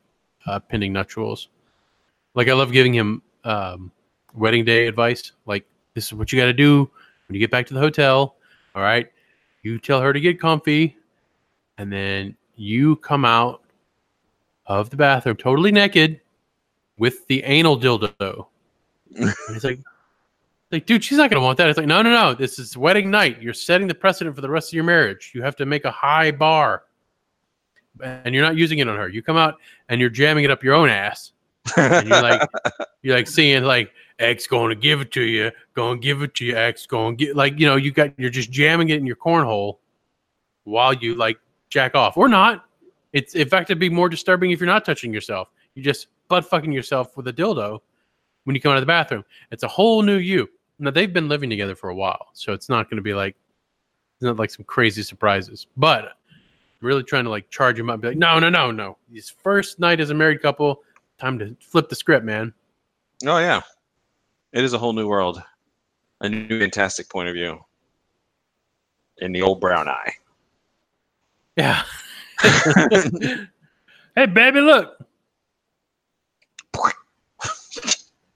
[0.47, 1.49] uh, pending nuptials.
[2.35, 3.93] Like I love giving him um,
[4.35, 5.33] wedding day advice.
[5.47, 5.65] Like
[5.95, 6.91] this is what you got to do
[7.29, 8.37] when you get back to the hotel.
[8.75, 9.11] All right,
[9.63, 10.97] you tell her to get comfy,
[11.79, 13.63] and then you come out
[14.67, 16.21] of the bathroom totally naked
[16.99, 18.47] with the anal dildo.
[19.17, 19.81] and he's like,
[20.73, 21.69] like, dude, she's not gonna want that.
[21.69, 22.35] It's like, no, no, no.
[22.35, 23.43] This is wedding night.
[23.43, 25.33] You're setting the precedent for the rest of your marriage.
[25.35, 26.85] You have to make a high bar,
[28.01, 29.09] and you're not using it on her.
[29.09, 29.57] You come out
[29.89, 31.33] and you're jamming it up your own ass,
[31.77, 32.49] and you're like,
[33.03, 36.35] you're like seeing like X going to give it to you, going to give it
[36.35, 38.99] to you, X going to get like you know you got you're just jamming it
[38.99, 39.79] in your cornhole
[40.65, 42.65] while you like jack off or not.
[43.13, 45.49] It's in fact it'd be more disturbing if you're not touching yourself.
[45.75, 47.81] You're just butt fucking yourself with a dildo
[48.45, 49.25] when you come out of the bathroom.
[49.51, 50.49] It's a whole new you.
[50.81, 53.37] Now they've been living together for a while, so it's not going to be like
[54.17, 55.67] it's not like some crazy surprises.
[55.77, 56.11] But I'm
[56.81, 58.99] really trying to like charge him up, and be like, no, no, no, no.
[59.13, 60.83] His first night as a married couple,
[61.19, 62.53] time to flip the script, man.
[63.27, 63.61] oh, yeah.
[64.53, 65.43] It is a whole new world.
[66.23, 67.65] A new fantastic point of view.
[69.19, 70.13] In the old brown eye.
[71.57, 71.83] Yeah.
[72.43, 74.99] hey, baby, look.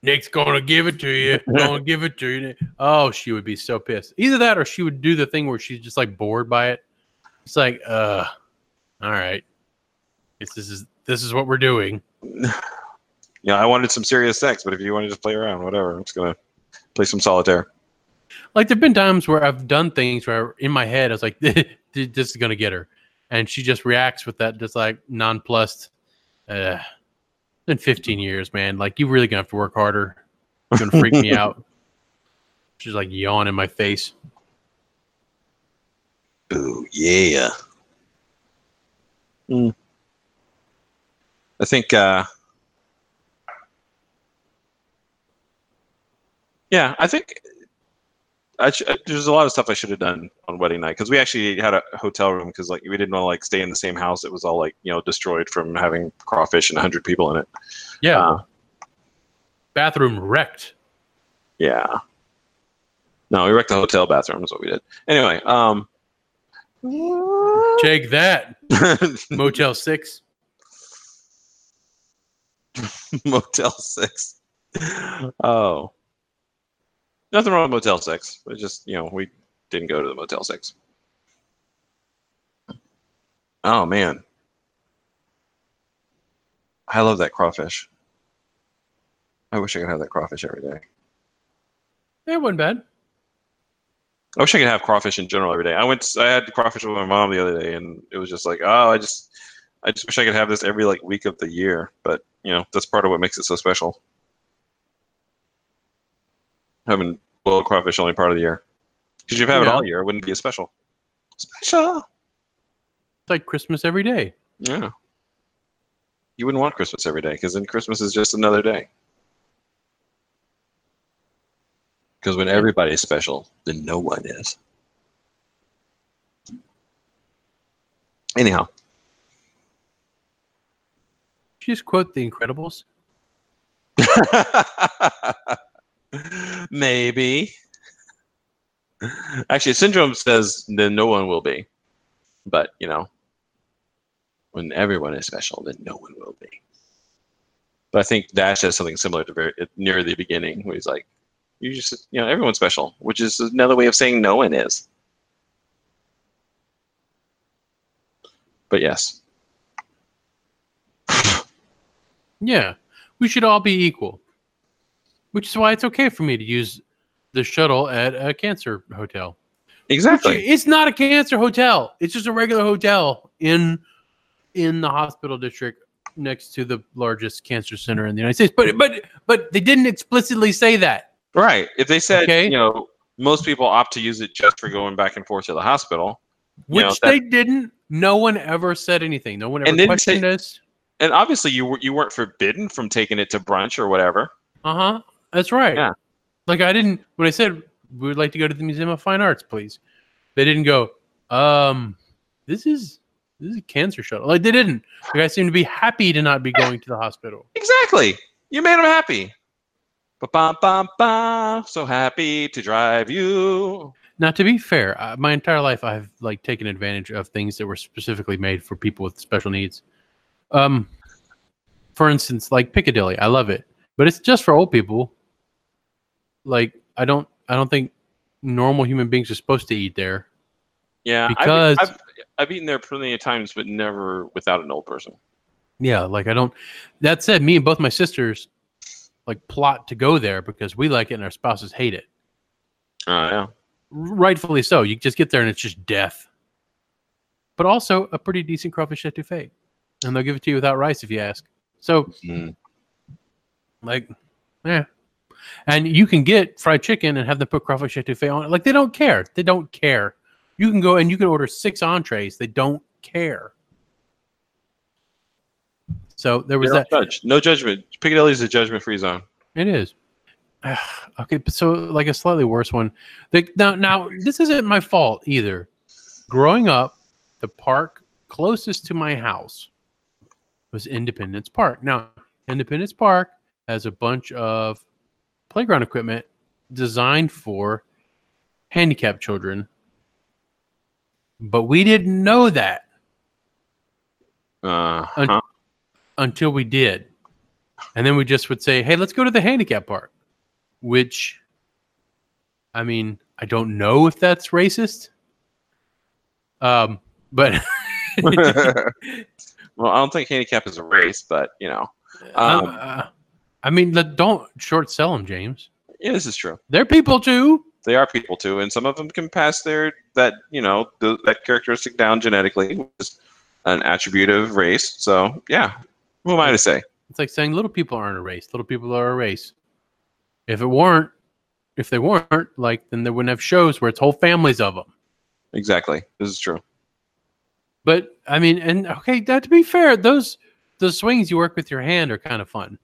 [0.05, 1.39] Knick's gonna give it to you.
[1.57, 2.55] Gonna give it to you.
[2.79, 4.13] Oh, she would be so pissed.
[4.17, 6.85] Either that, or she would do the thing where she's just like bored by it.
[7.43, 8.25] It's like, uh,
[9.01, 9.43] all right,
[10.39, 12.01] this, this is this is what we're doing.
[13.47, 15.95] Yeah, I wanted some serious sex, but if you want to just play around, whatever.
[15.95, 16.35] I'm just to
[16.95, 17.67] play some solitaire.
[18.55, 21.37] Like there've been times where I've done things where in my head I was like,
[21.39, 22.87] this is gonna get her,
[23.29, 25.89] and she just reacts with that, just like nonplussed.
[26.47, 26.79] Uh,
[27.65, 28.77] been 15 years, man.
[28.77, 30.15] Like you really gonna have to work harder.
[30.71, 31.63] It's gonna freak me out.
[32.77, 34.13] She's like yawn in my face.
[36.51, 37.49] Oh yeah.
[41.59, 41.93] I think.
[41.93, 42.25] Uh,
[46.69, 47.41] yeah, I think.
[48.59, 51.09] I sh- there's a lot of stuff I should have done on wedding night because
[51.09, 53.69] we actually had a hotel room because like we didn't want to like stay in
[53.69, 54.23] the same house.
[54.23, 57.47] It was all like you know destroyed from having crawfish and hundred people in it.
[58.01, 58.19] Yeah.
[58.25, 58.37] Uh,
[59.73, 60.73] Bathroom wrecked.
[61.59, 61.85] yeah.
[63.31, 64.43] No, we wrecked the hotel bathroom.
[64.43, 64.81] Is what we did.
[65.07, 65.87] Anyway, um,
[67.81, 68.55] Take that,
[69.31, 70.21] Motel 6.
[73.25, 74.35] Motel Six.
[75.43, 75.91] Oh,
[77.35, 78.39] nothing wrong with Motel Six.
[78.47, 79.29] It's just you know we
[79.69, 80.73] didn't go to the Motel Six.
[83.63, 84.23] Oh man,
[86.87, 87.89] I love that crawfish.
[89.51, 90.79] I wish I could have that crawfish every day.
[92.27, 92.81] It wasn't bad.
[94.37, 95.73] I wish I could have crawfish in general every day.
[95.73, 96.05] I went.
[96.17, 98.91] I had crawfish with my mom the other day, and it was just like, oh,
[98.91, 99.29] I just,
[99.83, 101.91] I just wish I could have this every like week of the year.
[102.03, 104.01] But you know, that's part of what makes it so special.
[106.87, 108.63] Having boiled crawfish only part of the year,
[109.19, 109.73] because you have it Yeah.
[109.73, 110.71] all year, it wouldn't be a special.
[111.37, 111.97] Special.
[111.97, 114.33] It's like Christmas every day.
[114.59, 114.91] Yeah.
[116.37, 118.89] You wouldn't want Christmas every day, because then Christmas is just another day.
[122.19, 124.57] Because when everybody's special, then no one is.
[128.37, 128.67] Anyhow.
[131.59, 132.83] Did you just quote The Incredibles?
[136.71, 137.53] Maybe.
[139.49, 141.65] Actually, Syndrome says then no one will be.
[142.45, 143.07] But, you know,
[144.51, 146.61] when everyone is special, then no one will be.
[147.91, 151.05] But I think Dash has something similar to very near the beginning, where he's like,
[151.59, 154.87] "You just, you know, everyone's special," which is another way of saying no one is.
[158.69, 159.21] But yes,
[162.41, 162.75] Yeah.
[163.19, 164.19] We should all be equal.
[165.35, 166.79] Which is why it's okay for me to use
[167.33, 169.35] the shuttle at a cancer hotel.
[169.89, 170.47] exactly.
[170.47, 171.93] It's not a cancer hotel.
[171.99, 173.77] It's just a regular hotel in
[174.53, 175.83] in the hospital district
[176.15, 178.53] next to the largest cancer center in the United States.
[178.55, 181.11] But but but they didn't explicitly say that.
[181.33, 181.67] Right.
[181.77, 182.45] If they said, Okay.
[182.45, 185.53] you know, most people opt to use it just for going back and forth to
[185.53, 186.21] the hospital,
[186.69, 187.73] You Which know, they didn't.
[187.89, 189.37] No one ever said anything.
[189.39, 190.61] No one ever And didn't say- questioned us.
[191.01, 194.29] and obviously you were- you weren't forbidden from taking it to brunch or whatever.
[194.63, 195.01] Uh huh.
[195.35, 195.75] That's right.
[195.75, 195.91] Yeah.
[196.47, 197.61] Like I didn't when I said
[197.97, 199.79] we would like to go to the Museum of Fine Arts, please.
[200.35, 200.91] They didn't go.
[201.29, 201.97] Um,
[202.45, 203.01] this is
[203.41, 204.29] this is a cancer shuttle.
[204.29, 204.85] Like they didn't.
[205.11, 207.45] The guys seemed to be happy to not be going to the hospital.
[207.55, 208.15] Exactly.
[208.49, 209.33] You made them happy.
[210.21, 211.65] Ba-bum-bum-bum.
[211.67, 213.93] So happy to drive you.
[214.17, 217.67] Now, to be fair, uh, my entire life I've like taken advantage of things that
[217.67, 219.81] were specifically made for people with special needs.
[220.51, 220.87] Um,
[221.95, 223.65] for instance, like Piccadilly, I love it,
[223.97, 225.11] but it's just for old people.
[226.45, 227.91] Like I don't, I don't think
[228.41, 230.27] normal human beings are supposed to eat there.
[231.03, 231.97] Yeah, I've- Because- I've,
[232.37, 235.13] I've, eaten there plenty of times, but never without an old person.
[235.79, 236.53] Yeah, like I don't.
[237.01, 238.47] That said, me and both my sisters
[239.27, 242.05] like plot to go there because we like it and our spouses hate it.
[243.07, 243.45] Oh yeah.
[243.91, 244.83] Rightfully so.
[244.83, 246.27] You just get there and it's just death.
[247.57, 249.49] But also a pretty decent crawfish etouffee,
[250.03, 251.45] and they'll give it to you without rice if you ask.
[251.79, 252.55] So Mm.
[253.81, 254.09] like,
[254.65, 254.85] yeah.
[255.67, 258.49] And you can get fried chicken and have them put crawfish etouffee on it.
[258.49, 259.25] Like they don't care.
[259.33, 260.15] They don't care.
[260.57, 262.37] You can go and you can order six entrees.
[262.37, 263.53] They don't care.
[266.15, 266.89] So there was that.
[266.89, 267.21] judge.
[267.23, 267.83] No judgment.
[267.99, 269.21] Piccadilly is a judgment-free zone.
[269.55, 269.95] It is.
[271.19, 272.91] okay, so like a slightly worse one.
[273.31, 275.69] The, now, now this isn't my fault either.
[276.29, 276.97] Growing up,
[277.41, 279.69] the park closest to my house
[280.71, 281.83] was Independence Park.
[281.83, 282.09] Now,
[282.47, 283.29] Independence Park
[283.67, 284.83] has a bunch of
[285.55, 286.25] playground equipment
[286.73, 287.85] designed for
[288.67, 289.65] handicapped children,
[291.39, 292.81] but we didn't know that
[294.61, 295.41] Uh, Un-
[296.17, 297.07] until we did.
[297.95, 300.11] And then we just would say, hey, let's go to the handicap park,
[300.81, 301.39] which,
[302.73, 305.09] I mean, I don't know if that's racist.
[306.59, 306.99] Um,
[307.31, 307.53] but
[308.23, 311.85] well, I don't think handicap is a race, but you know,
[312.33, 313.03] Um, uh,
[313.65, 315.69] I mean, don't short sell them, James.
[315.99, 316.59] yeah, this is true.
[316.69, 317.65] They're people too.
[317.83, 321.17] They are people too, and some of them can pass their that you know the,
[321.25, 323.19] that characteristic down genetically, which is
[323.65, 324.95] an attribute of race.
[324.99, 325.73] So yeah,
[326.23, 326.83] who am I to say?
[327.09, 328.47] It's like saying little people aren't a race.
[328.53, 329.53] Little people are a race.
[330.47, 331.09] If it weren't,
[331.75, 334.93] if they weren't, like, then they wouldn't have shows where it's whole families of them.
[335.53, 336.03] Exactly.
[336.19, 336.59] This is true.
[337.83, 340.37] But I mean, and okay, that to be fair, those
[340.77, 342.77] those swings you work with your hand are kind of fun.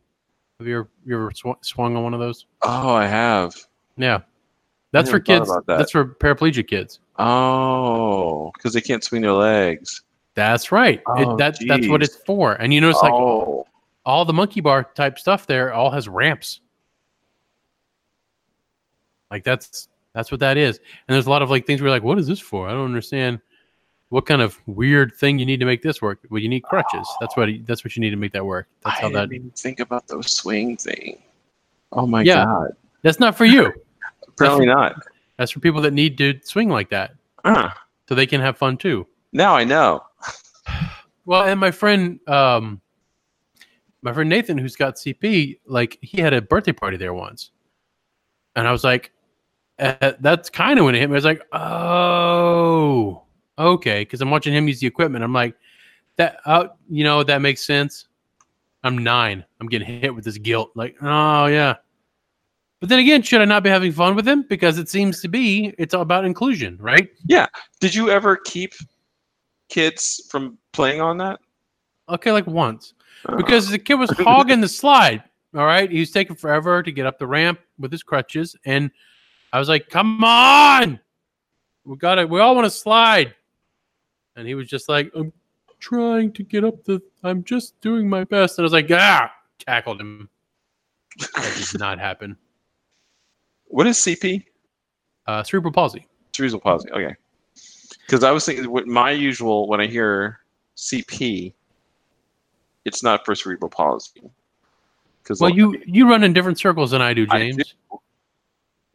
[0.61, 2.45] Have you ever, you ever sw- swung on one of those?
[2.61, 3.55] Oh, I have.
[3.97, 4.19] Yeah,
[4.91, 5.49] that's for kids.
[5.49, 5.63] that.
[5.65, 6.99] That's for paraplegic kids.
[7.17, 10.03] Oh, because they can't swing their legs.
[10.35, 11.01] That's right.
[11.07, 12.53] Oh, it, that, that's what it's for.
[12.53, 13.65] And you notice, like oh,
[14.05, 16.61] all the monkey bar type stuff there, all has ramps.
[19.31, 20.77] Like that's that's what that is.
[20.77, 22.69] And there's a lot of like things you're like, what is this for?
[22.69, 23.41] I don't understand.
[24.11, 26.19] What kind of weird thing you need to make this work?
[26.29, 27.07] Well, you need crutches.
[27.21, 28.67] That's what that's what you need to make that work.
[28.83, 29.29] That's I how that.
[29.29, 31.21] didn't even think about those swing thing.
[31.93, 32.43] Oh my Yeah.
[32.43, 32.71] god!
[33.03, 33.71] That's not for you.
[34.27, 34.95] Apparently not.
[35.37, 37.13] That's for people that need to swing like that,
[37.45, 37.73] Ah,
[38.09, 39.07] so they can have fun too.
[39.31, 40.03] now I know.
[41.25, 42.81] Well, and my friend, um,
[44.01, 47.51] my friend Nathan, who's got CP, like he had a birthday party there once,
[48.57, 49.11] and I was like,
[49.79, 51.13] uh, that's kind of when it hit me.
[51.13, 53.21] I was like, oh,
[53.57, 55.23] okay, because I'm watching him use the equipment.
[55.23, 55.55] I'm like,
[56.17, 58.07] that, uh, you know, that makes sense.
[58.83, 59.45] I'm nine.
[59.59, 60.71] I'm getting hit with this guilt.
[60.75, 61.75] Like, oh yeah.
[62.79, 64.43] But then again, should I not be having fun with him?
[64.49, 67.09] Because it seems to be it's all about inclusion, right?
[67.27, 67.47] Yeah.
[67.79, 68.73] Did you ever keep
[69.69, 71.39] kids from playing on that?
[72.09, 72.93] Okay, like once.
[73.25, 75.23] Uh, because the kid was hogging the slide.
[75.53, 78.89] All right, he was taking forever to get up the ramp with his crutches, and
[79.51, 80.97] I was like, "Come on,
[81.83, 82.29] we got it.
[82.29, 83.35] We all want to slide."
[84.35, 85.31] And he was just like, "I'm
[85.79, 87.01] trying to get up the.
[87.23, 90.29] I'm just doing my best." And I was like, "Ah!" Tackled him.
[91.19, 92.37] That did not happen.
[93.65, 94.45] what is CP?
[95.27, 96.07] Uh, cerebral palsy.
[96.35, 96.89] Cerebral palsy.
[96.91, 97.15] Okay.
[98.05, 100.39] Because I was thinking, what my usual when I hear
[100.75, 101.53] CP,
[102.85, 104.21] it's not for cerebral palsy.
[105.21, 107.57] Because Well, you you run in different circles than I do, I James.
[107.57, 107.99] do.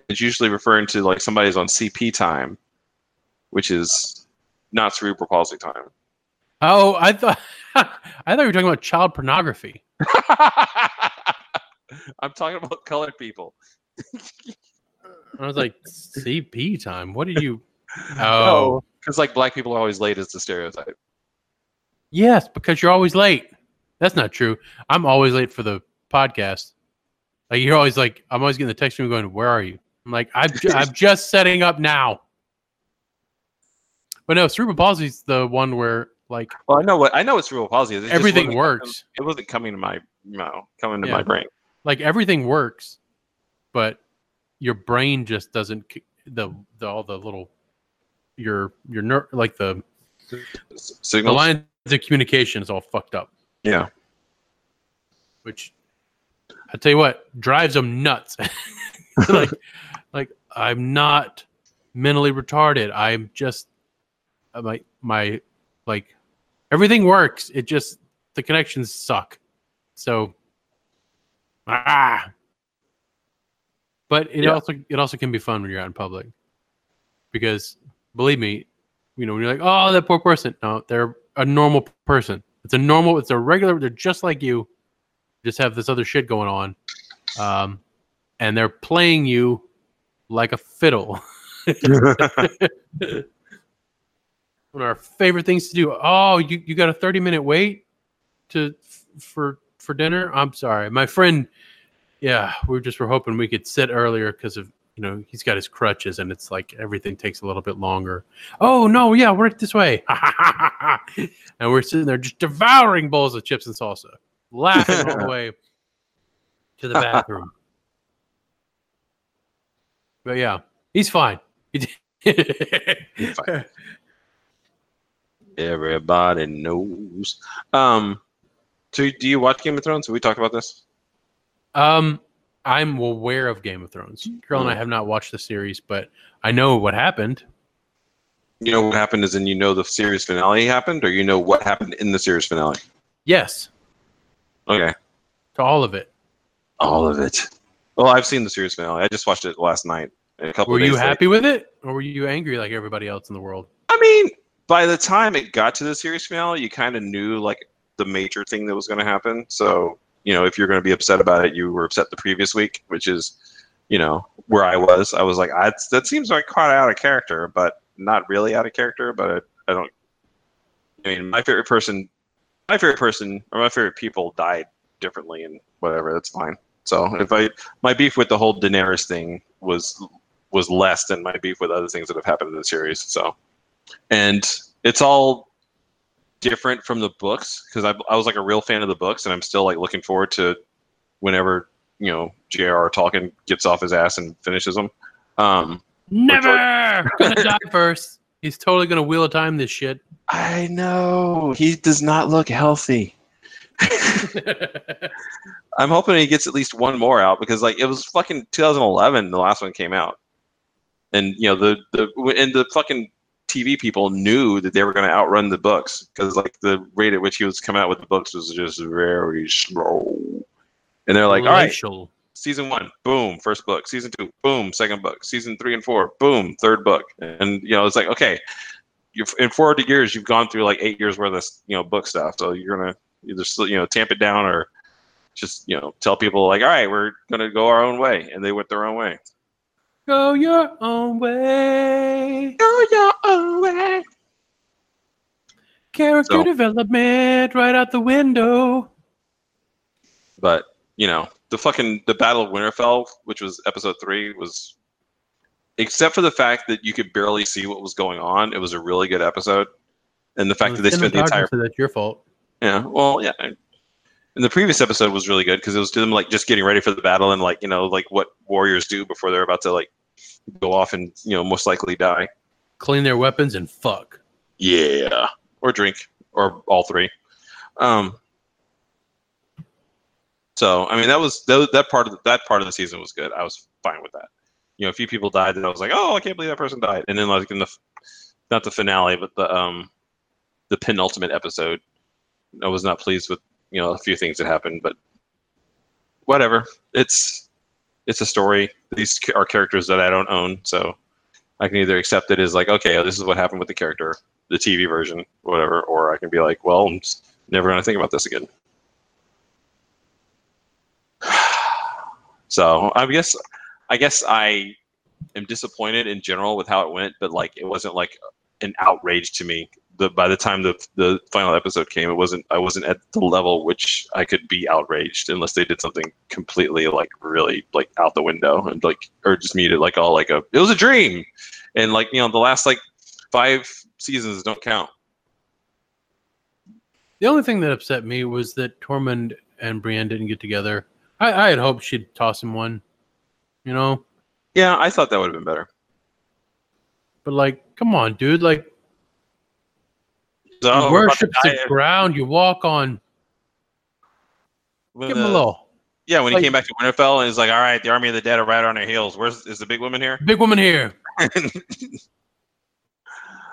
[0.08, 2.58] it's usually referring to like somebody's on CP time,
[3.50, 4.25] which is
[4.72, 5.90] not cerebral palsy time.
[6.62, 7.38] Oh, I thought
[7.74, 7.84] I
[8.26, 9.82] thought you were talking about child pornography.
[12.20, 13.54] I'm talking about colored people.
[15.38, 17.12] I was like, CP time.
[17.12, 17.60] What did you?
[18.18, 20.98] Oh, because like black people are always late is the stereotype.
[22.10, 23.50] yes, because you're always late.
[23.98, 24.56] That's not true.
[24.88, 25.80] I'm always late for the
[26.12, 26.72] podcast.
[27.50, 29.78] Like you're always like, I'm always getting the text from you going, "Where are you?"
[30.04, 32.20] I'm like, I'm, I'm just setting up now.
[34.26, 37.36] But no, cerebral palsy is the one where like Well, I know what I know
[37.36, 38.04] what cerebral palsy is.
[38.04, 39.04] It everything works.
[39.18, 41.14] It wasn't coming to my no, coming to Yeah.
[41.14, 41.44] my brain.
[41.84, 42.98] Like everything works,
[43.72, 43.98] but
[44.58, 45.84] your brain just doesn't.
[46.26, 47.50] The, the all the little
[48.36, 49.82] your your ner- like the
[50.28, 53.30] the lines of communication is all fucked up.
[53.62, 53.88] Yeah.
[55.42, 55.72] which
[56.72, 58.36] I tell you what drives them nuts.
[59.28, 59.50] like,
[60.12, 61.44] like I'm not
[61.94, 62.90] mentally retarded.
[62.92, 63.68] I'm just
[64.62, 65.40] my my
[65.86, 66.14] like
[66.72, 67.50] everything works.
[67.54, 67.98] It just
[68.34, 69.38] the connections suck.
[69.94, 70.34] So
[71.66, 72.30] ah.
[74.08, 74.50] But it Yeah.
[74.50, 76.26] also it also can be fun when you're out in public
[77.32, 77.76] because
[78.14, 78.66] believe me,
[79.16, 80.54] you know when you're like, oh, that poor person.
[80.62, 82.42] No, they're a normal person.
[82.64, 83.18] It's a normal.
[83.18, 83.78] It's a regular.
[83.78, 84.68] They're just like you.
[85.44, 86.74] Just have this other shit going on,
[87.38, 87.78] um,
[88.40, 89.62] and they're playing you
[90.28, 91.20] like a fiddle.
[94.76, 95.96] One of our favorite things to do.
[96.02, 97.86] Oh, you, you got a thirty minute wait
[98.50, 98.74] to
[99.18, 100.30] for for dinner.
[100.34, 101.48] I'm sorry, my friend.
[102.20, 105.56] Yeah, we just were hoping we could sit earlier because of you know he's got
[105.56, 108.26] his crutches and it's like everything takes a little bit longer.
[108.60, 110.04] Oh no, yeah, work this way.
[111.16, 114.10] and we're sitting there just devouring bowls of chips and salsa,
[114.50, 115.52] laughing all the way
[116.80, 117.50] to the bathroom.
[120.26, 120.58] but yeah,
[120.92, 121.40] he's fine.
[121.72, 121.88] He-
[123.32, 123.64] fine.
[125.58, 127.38] Everybody knows.
[127.72, 128.20] Um,
[128.92, 130.06] so do you watch Game of Thrones?
[130.06, 130.82] Have we talked about this?
[131.74, 132.20] um,
[132.64, 134.28] I'm aware of Game of Thrones.
[134.48, 136.10] Girl and I have not watched the series, but
[136.42, 137.44] I know what happened.
[138.58, 141.38] You know what happened is, and you know the series finale happened, or you know
[141.38, 142.76] what happened in the series finale.
[143.24, 143.68] Yes,
[144.68, 144.92] Okay,
[145.54, 146.10] to all of it.
[146.80, 147.38] all of it.
[147.96, 149.04] Well, I've seen the series finale.
[149.04, 150.10] I just watched it last night.
[150.40, 150.72] A couple.
[150.72, 153.66] Were you happy with it, or were you angry like everybody else in the world?
[153.88, 154.30] I mean,
[154.66, 158.04] by the time it got to the series finale, you kind of knew like the
[158.04, 159.44] major thing that was going to happen.
[159.48, 162.16] So, you know, if you're going to be upset about it, you were upset the
[162.16, 163.36] previous week, which is,
[163.88, 165.14] you know, where I was.
[165.14, 168.66] I was like, I, that seems like quite out of character, but not really out
[168.66, 169.12] of character.
[169.12, 169.90] But I, I don't.
[171.04, 172.08] I mean, my favorite person,
[172.68, 174.66] my favorite person, or my favorite people died
[175.00, 176.12] differently, and whatever.
[176.12, 176.56] That's fine.
[176.82, 177.50] So if I,
[177.82, 180.04] my beef with the whole Daenerys thing was
[180.50, 183.00] was less than my beef with other things that have happened in the series.
[183.00, 183.36] So
[184.10, 185.48] and it's all
[186.40, 189.26] different from the books because I, I was like a real fan of the books,
[189.26, 190.56] and I'm still like looking forward to
[191.20, 191.68] whenever
[191.98, 192.90] you know J.R.R.
[192.90, 194.90] Tolkien gets off his ass and finishes them.
[195.38, 198.20] Um, Never gonna die first.
[198.42, 200.00] He's totally gonna wheel a time this shit.
[200.28, 203.14] I know he does not look healthy.
[205.78, 209.30] I'm hoping he gets at least one more out because like it was fucking 2011
[209.30, 210.18] the last one came out,
[211.12, 213.10] and you know the the and the fucking
[213.48, 217.14] TV people knew that they were going to outrun the books because like the rate
[217.14, 220.16] at which he was coming out with the books was just very slow,
[221.06, 222.10] and they're like, all right, Glacial.
[222.34, 223.86] season one, boom, first book.
[223.86, 225.24] Season two, boom, second book.
[225.24, 227.04] Season three and four, boom, third book.
[227.20, 228.40] And you know, it's like okay,
[229.16, 232.06] you've in 40 years, you've gone through like eight years worth of you know book
[232.06, 232.36] stuff.
[232.38, 232.94] So you're gonna
[233.24, 234.68] either you know tamp it down or
[235.34, 238.44] just you know tell people like, all right, we're gonna go our own way, and
[238.44, 239.18] they went their own way.
[240.06, 242.54] Go your own way.
[242.58, 244.04] Go your own way.
[245.92, 248.90] Character So- development right out the window.
[250.38, 250.64] But
[250.96, 254.76] you know, the fucking the Battle of Winterfell, which was episode three, was
[255.78, 258.52] except for the fact that you could barely see what was going on.
[258.52, 259.66] It was a really good episode,
[260.36, 262.22] and the fact that they spent the entire So that's your fault.
[262.62, 263.32] Yeah, well, yeah.
[263.40, 263.56] And
[264.44, 266.90] the previous episode was really good because it was them like just getting ready for
[266.90, 269.90] the battle and like you know like what warriors do before they're about to like
[270.60, 272.28] go off and you know most likely die.
[272.78, 274.20] Clean their weapons and fuck.
[274.58, 275.28] Yeah,
[275.60, 277.10] or drink or all three.
[277.78, 278.16] Um.
[280.56, 283.00] So I mean that was that, that part of the, that part of the season
[283.00, 283.32] was good.
[283.32, 284.28] I was fine with that.
[284.78, 286.58] You know, a few people died, and I was like, oh, I can't believe that
[286.58, 287.04] person died.
[287.08, 287.70] And then like in the
[288.50, 289.90] not the finale, but the um
[290.68, 291.80] the penultimate episode,
[292.62, 293.40] I was not pleased with
[293.70, 294.96] you know a few things that happened, but
[296.24, 296.64] whatever.
[296.92, 297.45] It's
[298.06, 298.70] it's a story.
[298.94, 300.96] These are characters that I don't own, so
[301.60, 304.14] I can either accept it as like, okay, this is what happened with the character,
[304.48, 307.00] the TV version, whatever, or I can be like, well, I'm
[307.50, 308.46] never going to think about this again.
[312.48, 313.34] So I guess
[313.90, 314.76] I guess I
[315.34, 318.16] am disappointed in general with how it went, but like it wasn't like
[318.60, 319.68] an outrage to me.
[319.98, 323.20] The by the time the the final episode came, it wasn't I wasn't at the
[323.20, 328.14] level which I could be outraged unless they did something completely like really like out
[328.14, 330.74] the window and like or just made it like all like a it was a
[330.74, 331.24] dream,
[331.74, 332.78] and like you know the last like
[333.32, 334.90] five seasons don't count.
[337.20, 340.86] The only thing that upset me was that Tormund and Brienne didn't get together.
[341.18, 342.82] I, I had hoped she'd toss him one,
[343.64, 344.04] you know.
[344.54, 345.68] Yeah, I thought that would have been better.
[347.24, 348.42] But like, come on, dude!
[348.42, 348.70] Like,
[350.66, 353.00] So you we're about to worship the ground you walk on.
[354.94, 355.68] when Give him a little
[356.06, 358.14] Yeah, when he came back to Winterfell and he's like, "All right, the army of
[358.14, 359.16] the dead are right on our heels.
[359.16, 360.94] Where's is the big woman here?" big woman here.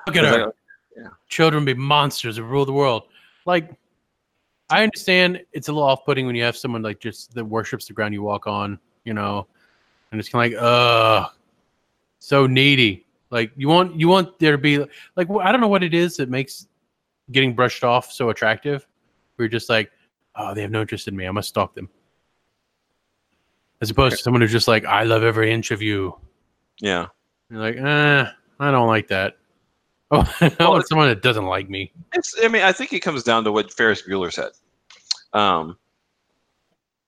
[0.08, 0.46] Look at her.
[0.46, 0.56] like,
[1.28, 3.04] Children be monsters that rule the world.
[3.46, 3.72] Like,
[4.70, 7.94] I understand it's a little off-putting when you have someone like just that worships the
[7.94, 9.48] ground you walk on, you know,
[10.12, 11.30] and it's kind of like, uh,
[12.20, 13.06] so needy.
[13.30, 14.78] Like you want you want there to be
[15.16, 16.68] like I don't know what it is that makes
[17.32, 18.86] getting brushed off so attractive.
[19.38, 19.92] We're just like,
[20.36, 21.28] oh, they have no interest in me.
[21.28, 21.90] I must stalk them.
[23.82, 26.18] As opposed to someone who's just like, I love every inch of you.
[26.80, 27.08] yeah,
[27.50, 29.38] You're like, eh, I don't like that.
[30.12, 31.92] Oh, I want someone that doesn't like me.
[32.14, 32.36] it's.
[32.42, 34.52] I mean, I think it comes down to what Ferris Bueller said.
[35.34, 35.78] Um,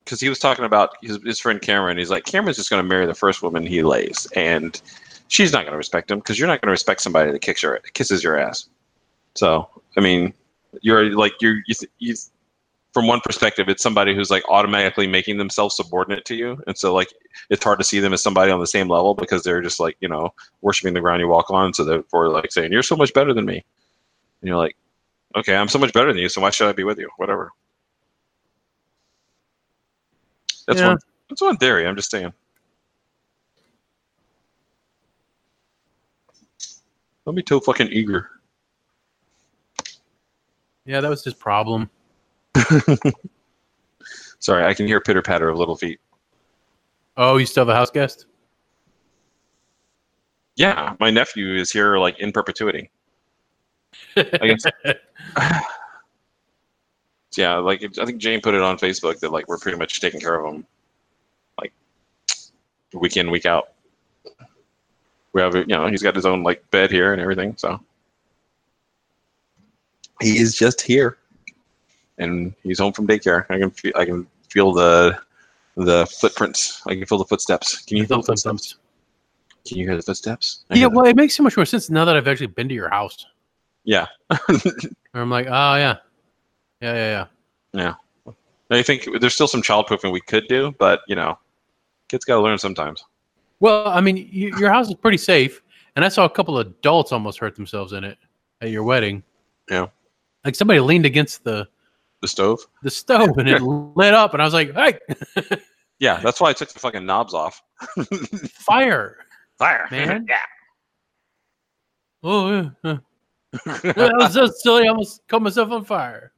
[0.04, 1.98] because he was talking about his, his friend Cameron.
[1.98, 4.80] He's like, Cameron's just going to marry the first woman he lays, and
[5.30, 7.64] she's not going to respect him because you're not going to respect somebody that kicks
[7.64, 8.70] your kisses your ass.
[9.36, 10.34] So, I mean,
[10.82, 12.16] you're like you're you, you
[12.94, 16.94] from one perspective, it's somebody who's like automatically making themselves subordinate to you, and so
[16.94, 17.14] like
[17.50, 19.98] it's hard to see them as somebody on the same level because they're just like
[20.00, 21.74] you know worshiping the ground you walk on.
[21.74, 23.56] So therefore, like saying you're so much better than me,
[24.42, 24.78] and you're like,
[25.36, 27.10] okay, I'm so much better than you, so why should I be with you?
[27.18, 27.52] Whatever.
[30.68, 30.90] That's Yeah.
[30.90, 30.98] one.
[31.30, 31.88] That's one theory.
[31.88, 32.34] I'm just saying.
[37.26, 38.30] Don't be too fucking eager.
[40.86, 41.90] Yeah, that was his problem.
[44.40, 46.00] Sorry, I can hear pitter patter of little feet.
[47.18, 48.26] Oh, you still have a house guest?
[50.56, 52.90] Yeah, my nephew is here like in perpetuity.
[57.38, 60.00] Yeah, like it- I think Jane put it on Facebook that like we're pretty much
[60.00, 60.66] taking care of him,
[61.60, 61.74] like
[62.94, 63.74] week in week out.
[65.34, 67.82] We have you know he's got his own like bed here and everything, so
[70.22, 71.18] he is just here,
[72.18, 73.46] and he's home from daycare.
[73.50, 75.20] I can feel I can feel the
[75.76, 76.82] the footprints.
[76.88, 77.82] I can feel the footsteps.
[77.86, 78.78] Can you feel the footsteps?
[79.68, 80.64] Can you hear the footsteps?
[80.70, 82.76] I Yeah, well, it makes so much more sense now that I've actually been to
[82.76, 83.26] your house.
[83.84, 84.08] Yeah.
[85.14, 85.98] I'm like, oh yeah,
[86.82, 87.26] yeah, yeah, yeah.
[87.74, 88.34] Yeah.
[88.72, 91.38] I think there's still some child proofing we could do, but you know,
[92.08, 93.04] kids got to learn sometimes.
[93.60, 95.62] Well, I mean, y your house is pretty safe,
[95.96, 98.18] and I saw a couple of adults almost hurt themselves in it
[98.62, 99.24] at your wedding.
[99.70, 99.88] Yeah.
[100.46, 101.68] Like somebody leaned against the
[102.22, 102.60] The stove.
[102.84, 103.62] the stove and it
[103.96, 105.00] lit up, and I was like, "Hey,
[106.00, 107.62] Yeah, that's why I took the fucking knobs off.
[108.50, 109.18] fire!"
[109.58, 110.26] Fire, Man.
[110.28, 110.36] yeah.
[112.24, 112.98] Oh, yeah.
[113.64, 114.86] that was so silly.
[114.86, 116.34] I almost caught myself on fire.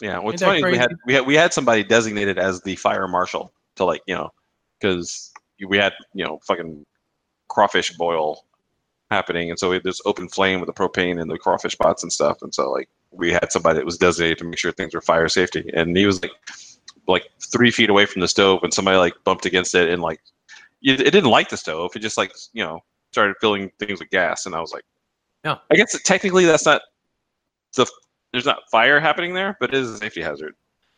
[0.00, 3.52] Yeah, what's funny, we had we had we had somebody designated as the fire marshal
[3.76, 4.30] to like you know,
[4.80, 5.30] because
[5.68, 6.84] we had you know fucking
[7.48, 8.44] crawfish boil
[9.10, 12.02] happening, and so we had this open flame with the propane and the crawfish pots
[12.02, 14.94] and stuff, and so like we had somebody that was designated to make sure things
[14.94, 16.32] were fire safety, and he was like
[17.08, 20.20] like three feet away from the stove and somebody like bumped against it and like
[20.82, 22.80] it, it didn't light the stove, it just like you know
[23.12, 24.84] started filling things with gas, and I was like,
[25.44, 25.56] Yeah.
[25.70, 26.82] I guess technically that's not
[27.76, 27.86] the
[28.32, 30.54] there's not fire happening there, but it is a safety hazard.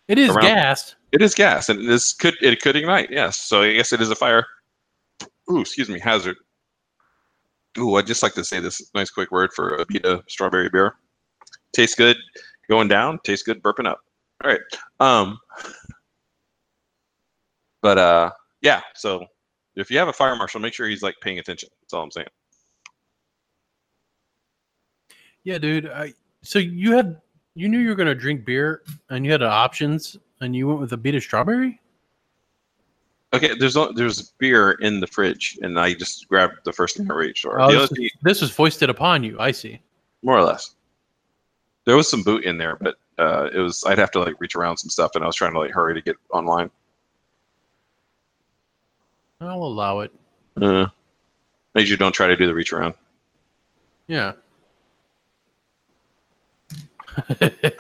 [0.09, 0.95] It is Around- gas.
[1.13, 3.11] It is gas, and this could it could ignite.
[3.11, 4.47] Yes, so I guess it is a fire.
[5.51, 6.37] Ooh, excuse me, hazard.
[7.79, 10.97] Ooh, I'd just like to say this nice quick word for a Abita strawberry beer.
[11.73, 12.17] Tastes good,
[12.69, 13.19] going down.
[13.25, 14.01] Tastes good, burping up.
[14.45, 14.61] All right.
[15.01, 15.39] Um.
[17.81, 18.83] But uh, yeah.
[18.95, 19.27] So
[19.75, 21.71] if you have a fire marshal, make sure he's like paying attention.
[21.81, 22.29] That's all I'm saying.
[25.45, 25.89] Yeah, dude.
[25.89, 26.13] I,
[26.43, 27.21] so you had
[27.55, 30.91] you knew you were gonna drink beer, and you had options, and you went with
[30.91, 31.81] Abita strawberry.
[33.35, 37.11] Okay, there's o- there's beer in the fridge, and I just grabbed the first thing
[37.11, 37.45] I reached.
[37.47, 39.39] Or Oh, this, was, this was foisted upon you.
[39.41, 39.81] I see.
[40.23, 40.75] more or less.
[41.87, 44.55] There was some boot in there, but uh, it was I'd have to like reach
[44.55, 46.71] around some stuff, and I was trying to like hurry to get online.
[49.41, 50.13] I'll allow it.
[50.61, 50.87] Uh,
[51.75, 52.95] made you don't try to do the reach around.
[54.09, 54.33] Yeah.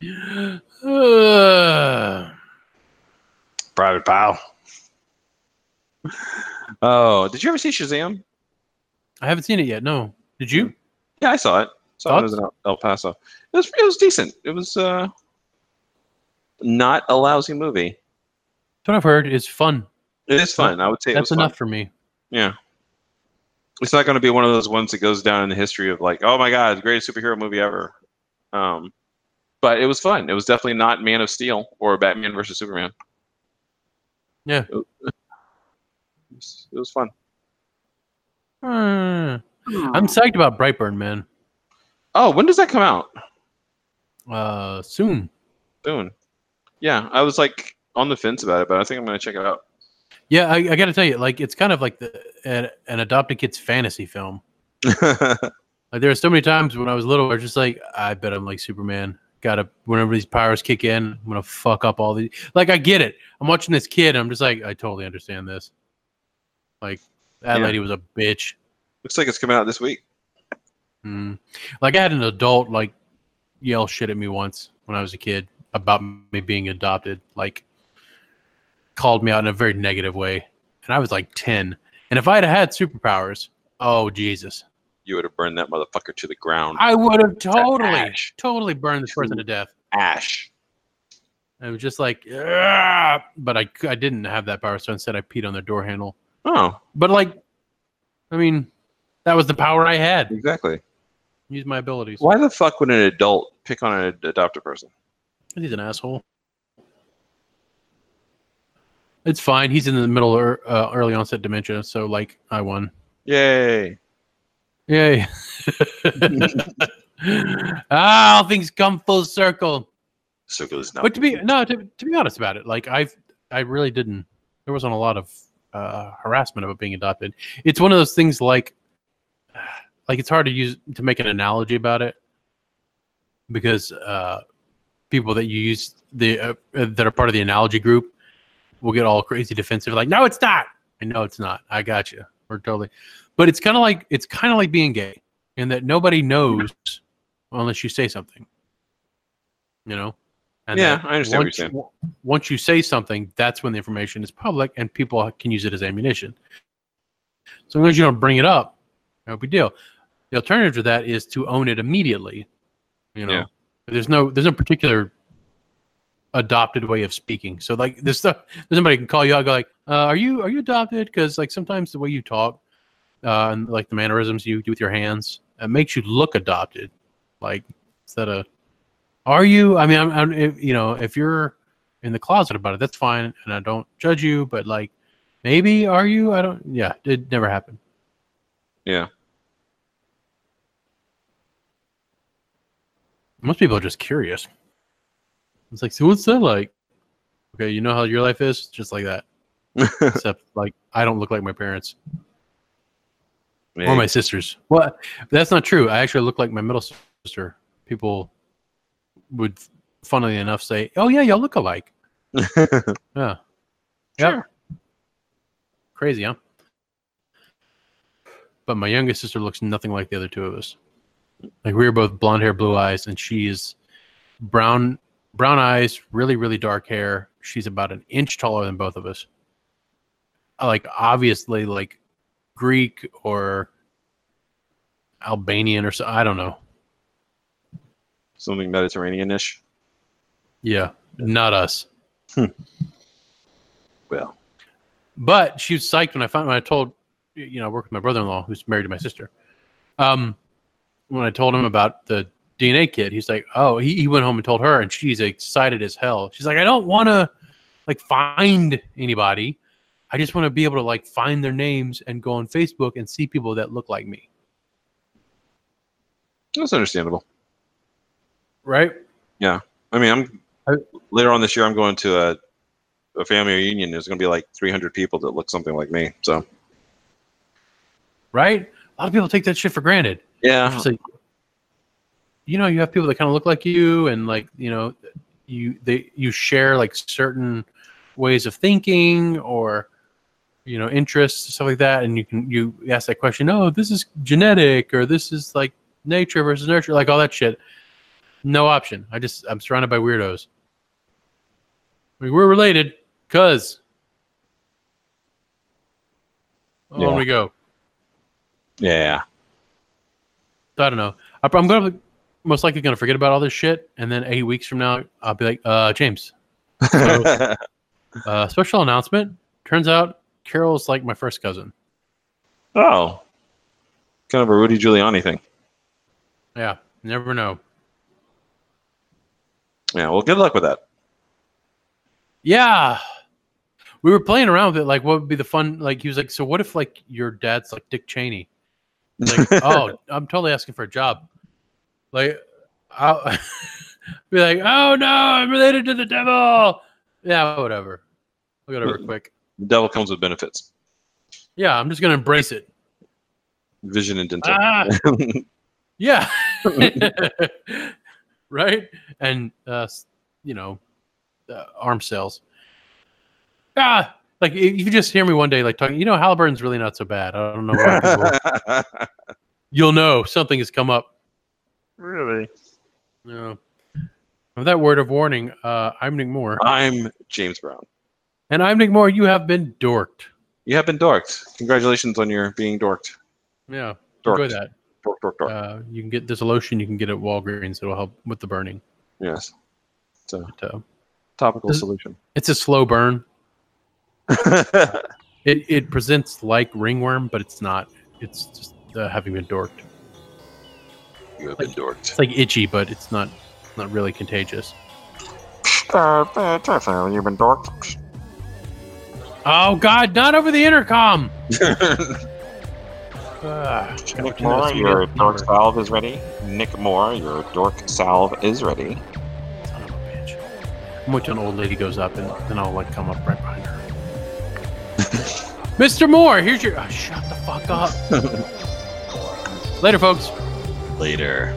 [0.84, 2.28] Uh,
[3.74, 4.38] Private pal.
[6.82, 8.22] Oh, did you ever see Shazam?
[9.20, 9.82] I haven't seen it yet.
[9.82, 10.14] No.
[10.38, 10.72] Did you?
[11.20, 11.68] Yeah, I saw it.
[11.98, 12.32] Saw it Thoughts?
[12.34, 13.10] in El- El Paso.
[13.10, 14.34] It was it was decent.
[14.44, 15.08] It was uh,
[16.60, 17.90] not a lousy movie.
[17.90, 19.26] That's what I've heard.
[19.26, 19.86] is fun.
[20.26, 20.80] It is fun.
[20.80, 21.56] I would say it That's was enough Fun.
[21.56, 21.90] for me.
[22.30, 22.54] Yeah.
[23.82, 25.90] It's not going to be one of those ones that goes down in the history
[25.90, 27.92] of like, oh my god, greatest superhero movie ever.
[28.52, 28.92] Um,
[29.60, 30.28] but it was fun.
[30.30, 32.90] It was definitely not Man of Steel or Batman versus Superman.
[34.44, 34.64] Yeah.
[34.70, 34.84] It
[36.34, 37.08] was, it was fun.
[38.62, 41.24] Uh, I'm psyched about Brightburn, man.
[42.14, 43.10] Oh, when does that come out?
[44.30, 45.28] Uh, soon.
[45.84, 46.10] Soon.
[46.80, 49.24] Yeah, I was like on the fence about it, but I think I'm going to
[49.24, 49.64] check it out.
[50.28, 53.00] Yeah, I, I got to tell you, like, it's kind of like the an, an
[53.00, 54.40] adopted kid's fantasy film.
[55.92, 58.14] Like, there were so many times when I was little, I was just like, I
[58.14, 59.16] bet I'm like Superman.
[59.44, 62.30] Gotta, whenever these powers kick in, I'm gonna fuck up all these.
[62.54, 63.18] Like, I get it.
[63.42, 65.70] I'm watching this kid, and I'm just like, I totally understand this.
[66.80, 66.98] Like,
[67.42, 67.64] that Yeah.
[67.64, 68.54] lady was a bitch.
[69.02, 70.02] Looks like it's coming out this week.
[71.04, 71.38] Mm.
[71.82, 72.94] Like, I had an adult like
[73.60, 76.00] yell shit at me once when I was a kid about
[76.32, 77.20] me being adopted.
[77.34, 77.64] Like,
[78.94, 80.46] called me out in a very negative way,
[80.86, 81.76] and I was like ten.
[82.08, 84.64] And if I had had superpowers, oh Jesus,
[85.04, 86.78] You would have burned that motherfucker to the ground.
[86.80, 89.68] I would have totally, totally burned this person to death.
[89.92, 90.50] Ash.
[91.60, 95.20] I was just like, "Ugh," but I, I didn't have that power, so instead I
[95.20, 96.16] peed on their door handle.
[96.44, 97.32] Oh, But like,
[98.30, 98.66] I mean,
[99.24, 100.30] that was the power I had.
[100.30, 100.80] exactly.
[101.48, 102.20] Use my abilities.
[102.20, 104.88] Why the fuck would an adult pick on an adopted person?
[105.54, 106.22] He's an asshole.
[109.24, 109.70] It's fine.
[109.70, 112.90] He's in the middle of uh, early onset dementia, so like, I won.
[113.24, 113.98] Yay.
[114.86, 115.26] Yay!
[117.90, 119.88] ah, all things come full circle.
[120.46, 121.02] Circle is not.
[121.02, 123.14] But to be no, to, to be honest about it, like I've
[123.50, 124.26] I really didn't.
[124.64, 125.32] There wasn't a lot of
[125.72, 127.34] uh, harassment about being adopted.
[127.64, 128.74] It's one of those things like
[130.08, 132.16] like it's hard to use to make an analogy about it
[133.50, 134.42] because uh,
[135.10, 138.12] people that you use the uh, uh, that are part of the analogy group
[138.80, 140.66] will get all crazy defensive, like no, it's not.
[141.00, 141.62] I know it's not.
[141.70, 142.24] I got you.
[142.48, 142.90] We're totally.
[143.36, 145.20] But it's kind of like it's kind of like being gay,
[145.56, 146.72] in that nobody knows
[147.52, 148.46] unless you say something.
[149.86, 150.14] You know.
[150.66, 151.74] And Yeah, I understand what once you're saying.
[151.74, 155.64] you- Once you say something, that's when the information is public and people can use
[155.66, 156.34] it as ammunition.
[157.68, 158.78] So long as you don't bring it up,
[159.26, 159.72] no big deal.
[160.30, 162.46] The alternative to that is to own it immediately.
[163.14, 163.44] You know, Yeah.
[163.88, 165.12] there's no there's no particular
[166.32, 167.60] adopted way of speaking.
[167.60, 170.48] So like this stuff, somebody can call you out, go like, uh, "Are you are
[170.48, 172.60] you adopted?" Because like sometimes the way you talk,
[173.24, 175.40] uh, and like the mannerisms you do with your hands.
[175.60, 176.90] It makes you look adopted.
[177.40, 177.64] Like
[178.04, 178.46] instead of,
[179.26, 179.78] are you?
[179.78, 181.56] I mean, I'm, I'm if, you know, if you're
[182.02, 184.46] in the closet about it, that's fine, and I don't judge you.
[184.46, 184.90] But like,
[185.42, 186.32] maybe are you?
[186.32, 186.62] I don't.
[186.70, 187.78] Yeah, it never happened.
[188.84, 189.08] Yeah.
[193.40, 194.48] Most people are just curious.
[195.70, 196.72] It's like, so what's that like?
[197.54, 199.24] Okay, you know how your life is, just like that.
[200.00, 201.96] Except like I don't look like my parents
[203.76, 204.56] or my sisters.
[204.68, 204.96] Well,
[205.30, 205.88] that's not true.
[205.88, 206.82] I actually look like my middle
[207.24, 207.56] sister.
[207.86, 208.30] People
[209.30, 209.58] would,
[210.04, 211.92] funnily enough, say, "Oh yeah, y'all look alike."
[213.16, 213.36] Yeah.
[214.18, 214.44] Yep.
[215.94, 216.34] Crazy, huh?
[218.66, 220.76] But my youngest sister looks nothing like the other two of us.
[221.64, 223.76] Like we were both blonde hair, blue eyes, and she's
[224.40, 224.98] brown
[225.34, 227.28] brown eyes, really, really dark hair.
[227.40, 229.26] She's about an inch taller than both of us.
[230.62, 231.98] Like obviously like
[232.54, 233.70] Greek or
[235.26, 236.56] Albanian or so I don't know.
[238.36, 239.62] Something Mediterranean-ish.
[240.62, 241.86] Yeah, not us.
[244.10, 244.36] Well,
[245.16, 246.92] But she was psyched when I found when I told
[247.34, 249.30] you know, I work with my brother in law who's married to my sister.
[249.98, 250.36] Um
[251.08, 252.26] when I told him about the
[252.58, 255.82] DNA kit, he's like, Oh, he, he went home and told her and she's excited
[255.82, 256.30] as hell.
[256.32, 257.30] She's like, I don't wanna
[257.86, 259.58] like find anybody.
[260.14, 262.92] I just want to be able to like find their names and go on Facebook
[262.94, 264.28] and see people that look like me.
[266.54, 267.24] that's understandable.
[268.62, 268.92] Right?
[269.40, 269.58] Yeah.
[269.90, 271.66] I mean, I'm I- later on this year.
[271.66, 272.36] I'm going to a
[273.16, 273.90] a family reunion.
[273.90, 276.12] There's going to be like 300 people that look something like me.
[276.22, 276.46] So
[278.30, 278.70] Right?
[278.96, 280.20] A lot of people take that shit for granted.
[280.44, 281.00] yeah, like,
[282.44, 284.94] you know, you have people that kind of look like you, and like, you know,
[285.46, 287.64] you they you share like certain
[288.14, 289.88] ways of thinking or
[290.64, 293.48] you know interests stuff like that, and you can you ask that question.
[293.50, 295.72] Oh, this is genetic, or this is like
[296.04, 297.58] nature versus nurture, like all that shit.
[298.44, 299.06] No option.
[299.12, 300.46] I just I'm surrounded by weirdos.
[302.20, 302.94] I mean, we're related,
[303.28, 303.80] cause.
[306.90, 307.06] Oh, Yeah.
[307.08, 307.52] on we go.
[308.78, 309.22] yeah.
[310.78, 311.14] I don't know.
[311.42, 311.94] I'm gonna
[312.44, 315.34] most likely gonna forget about all this shit, and then eight weeks from now, I'll
[315.34, 316.32] be like, uh, James,
[316.90, 317.54] So-
[318.26, 319.36] uh, special announcement.
[319.64, 321.72] Turns out Carol's like my first cousin.
[322.74, 323.22] oh,
[324.28, 325.40] kind of a Rudy Giuliani thing.
[326.56, 327.58] Yeah, never know.
[329.94, 330.10] Yeah.
[330.10, 330.86] Well, good luck with that.
[332.42, 332.98] Yeah,
[334.02, 334.84] we were playing around with it.
[334.84, 335.78] Like, what would be the fun?
[335.78, 338.48] Like, he was like, so what if like your dad's like Dick Cheney?
[339.18, 341.26] Like, oh, I'm totally asking for a job.
[342.12, 342.38] Like,
[342.90, 343.24] I'll
[344.30, 346.80] be like, oh no, I'm related to the devil.
[347.22, 348.02] Yeah, whatever.
[348.68, 349.32] Look at over quick.
[349.58, 350.72] The devil comes with benefits,
[351.56, 352.68] Yeah, I'm just gonna embrace it.
[353.84, 354.52] vision and dental.
[354.58, 354.86] Ah,
[355.98, 356.28] yeah.
[358.50, 358.88] right?
[359.20, 359.86] And, uh,
[360.42, 360.78] you know,
[361.48, 362.40] uh, arm sales.
[363.76, 366.78] Ah, like if you just hear me one day, like talking, you know, Halliburton's really
[366.78, 367.34] not so bad.
[367.34, 369.06] I don't know why people,
[369.70, 371.16] you'll know something has come up.
[371.96, 372.48] really?
[373.24, 373.54] Yeah.
[374.56, 376.58] With that word of warning, uh, I'm Knick Moore.
[376.62, 377.82] I'm James Brown.
[378.50, 379.08] And I'm Knick Moore.
[379.08, 380.26] You have been dorked.
[380.64, 381.56] You have been dorked.
[381.56, 383.16] Congratulations on your being dorked.
[383.68, 383.94] Yeah.
[384.24, 384.44] Dorked.
[384.44, 384.70] Enjoy that.
[385.04, 385.50] Dork, dork, dork.
[385.50, 387.82] Uh, you can get this lotion you can get at Walgreens.
[387.82, 388.80] It'll help with the burning.
[389.20, 389.52] yes.
[390.24, 390.78] It's a But, uh,
[391.36, 392.16] topical Does- solution.
[392.34, 393.24] it's a slow burn.
[395.46, 397.90] It, it presents like ringworm, but it's not.
[398.22, 399.82] It's just uh, having been dorked.
[401.38, 401.98] you have been dorked.
[401.98, 403.28] It's like itchy, but it's not
[403.76, 404.72] not really contagious.
[405.92, 407.98] Uh, uh, definitely, you've been dorked.
[409.46, 410.14] Oh God!
[410.14, 411.30] Not over the intercom.
[413.46, 416.18] Ah, Knick Moore, your dork salve is ready.
[416.44, 418.96] Knick Moore, your dork salve is ready.
[419.66, 420.38] Son of a bitch.
[421.06, 423.36] I'm waiting till an old lady goes up, and then I'll like come up right
[423.36, 423.80] behind her.
[425.76, 426.08] Mr.
[426.08, 426.80] Moore, here's your.
[426.80, 427.92] Oh, shut the fuck up.
[429.82, 430.30] Later, folks.
[430.98, 431.54] Later.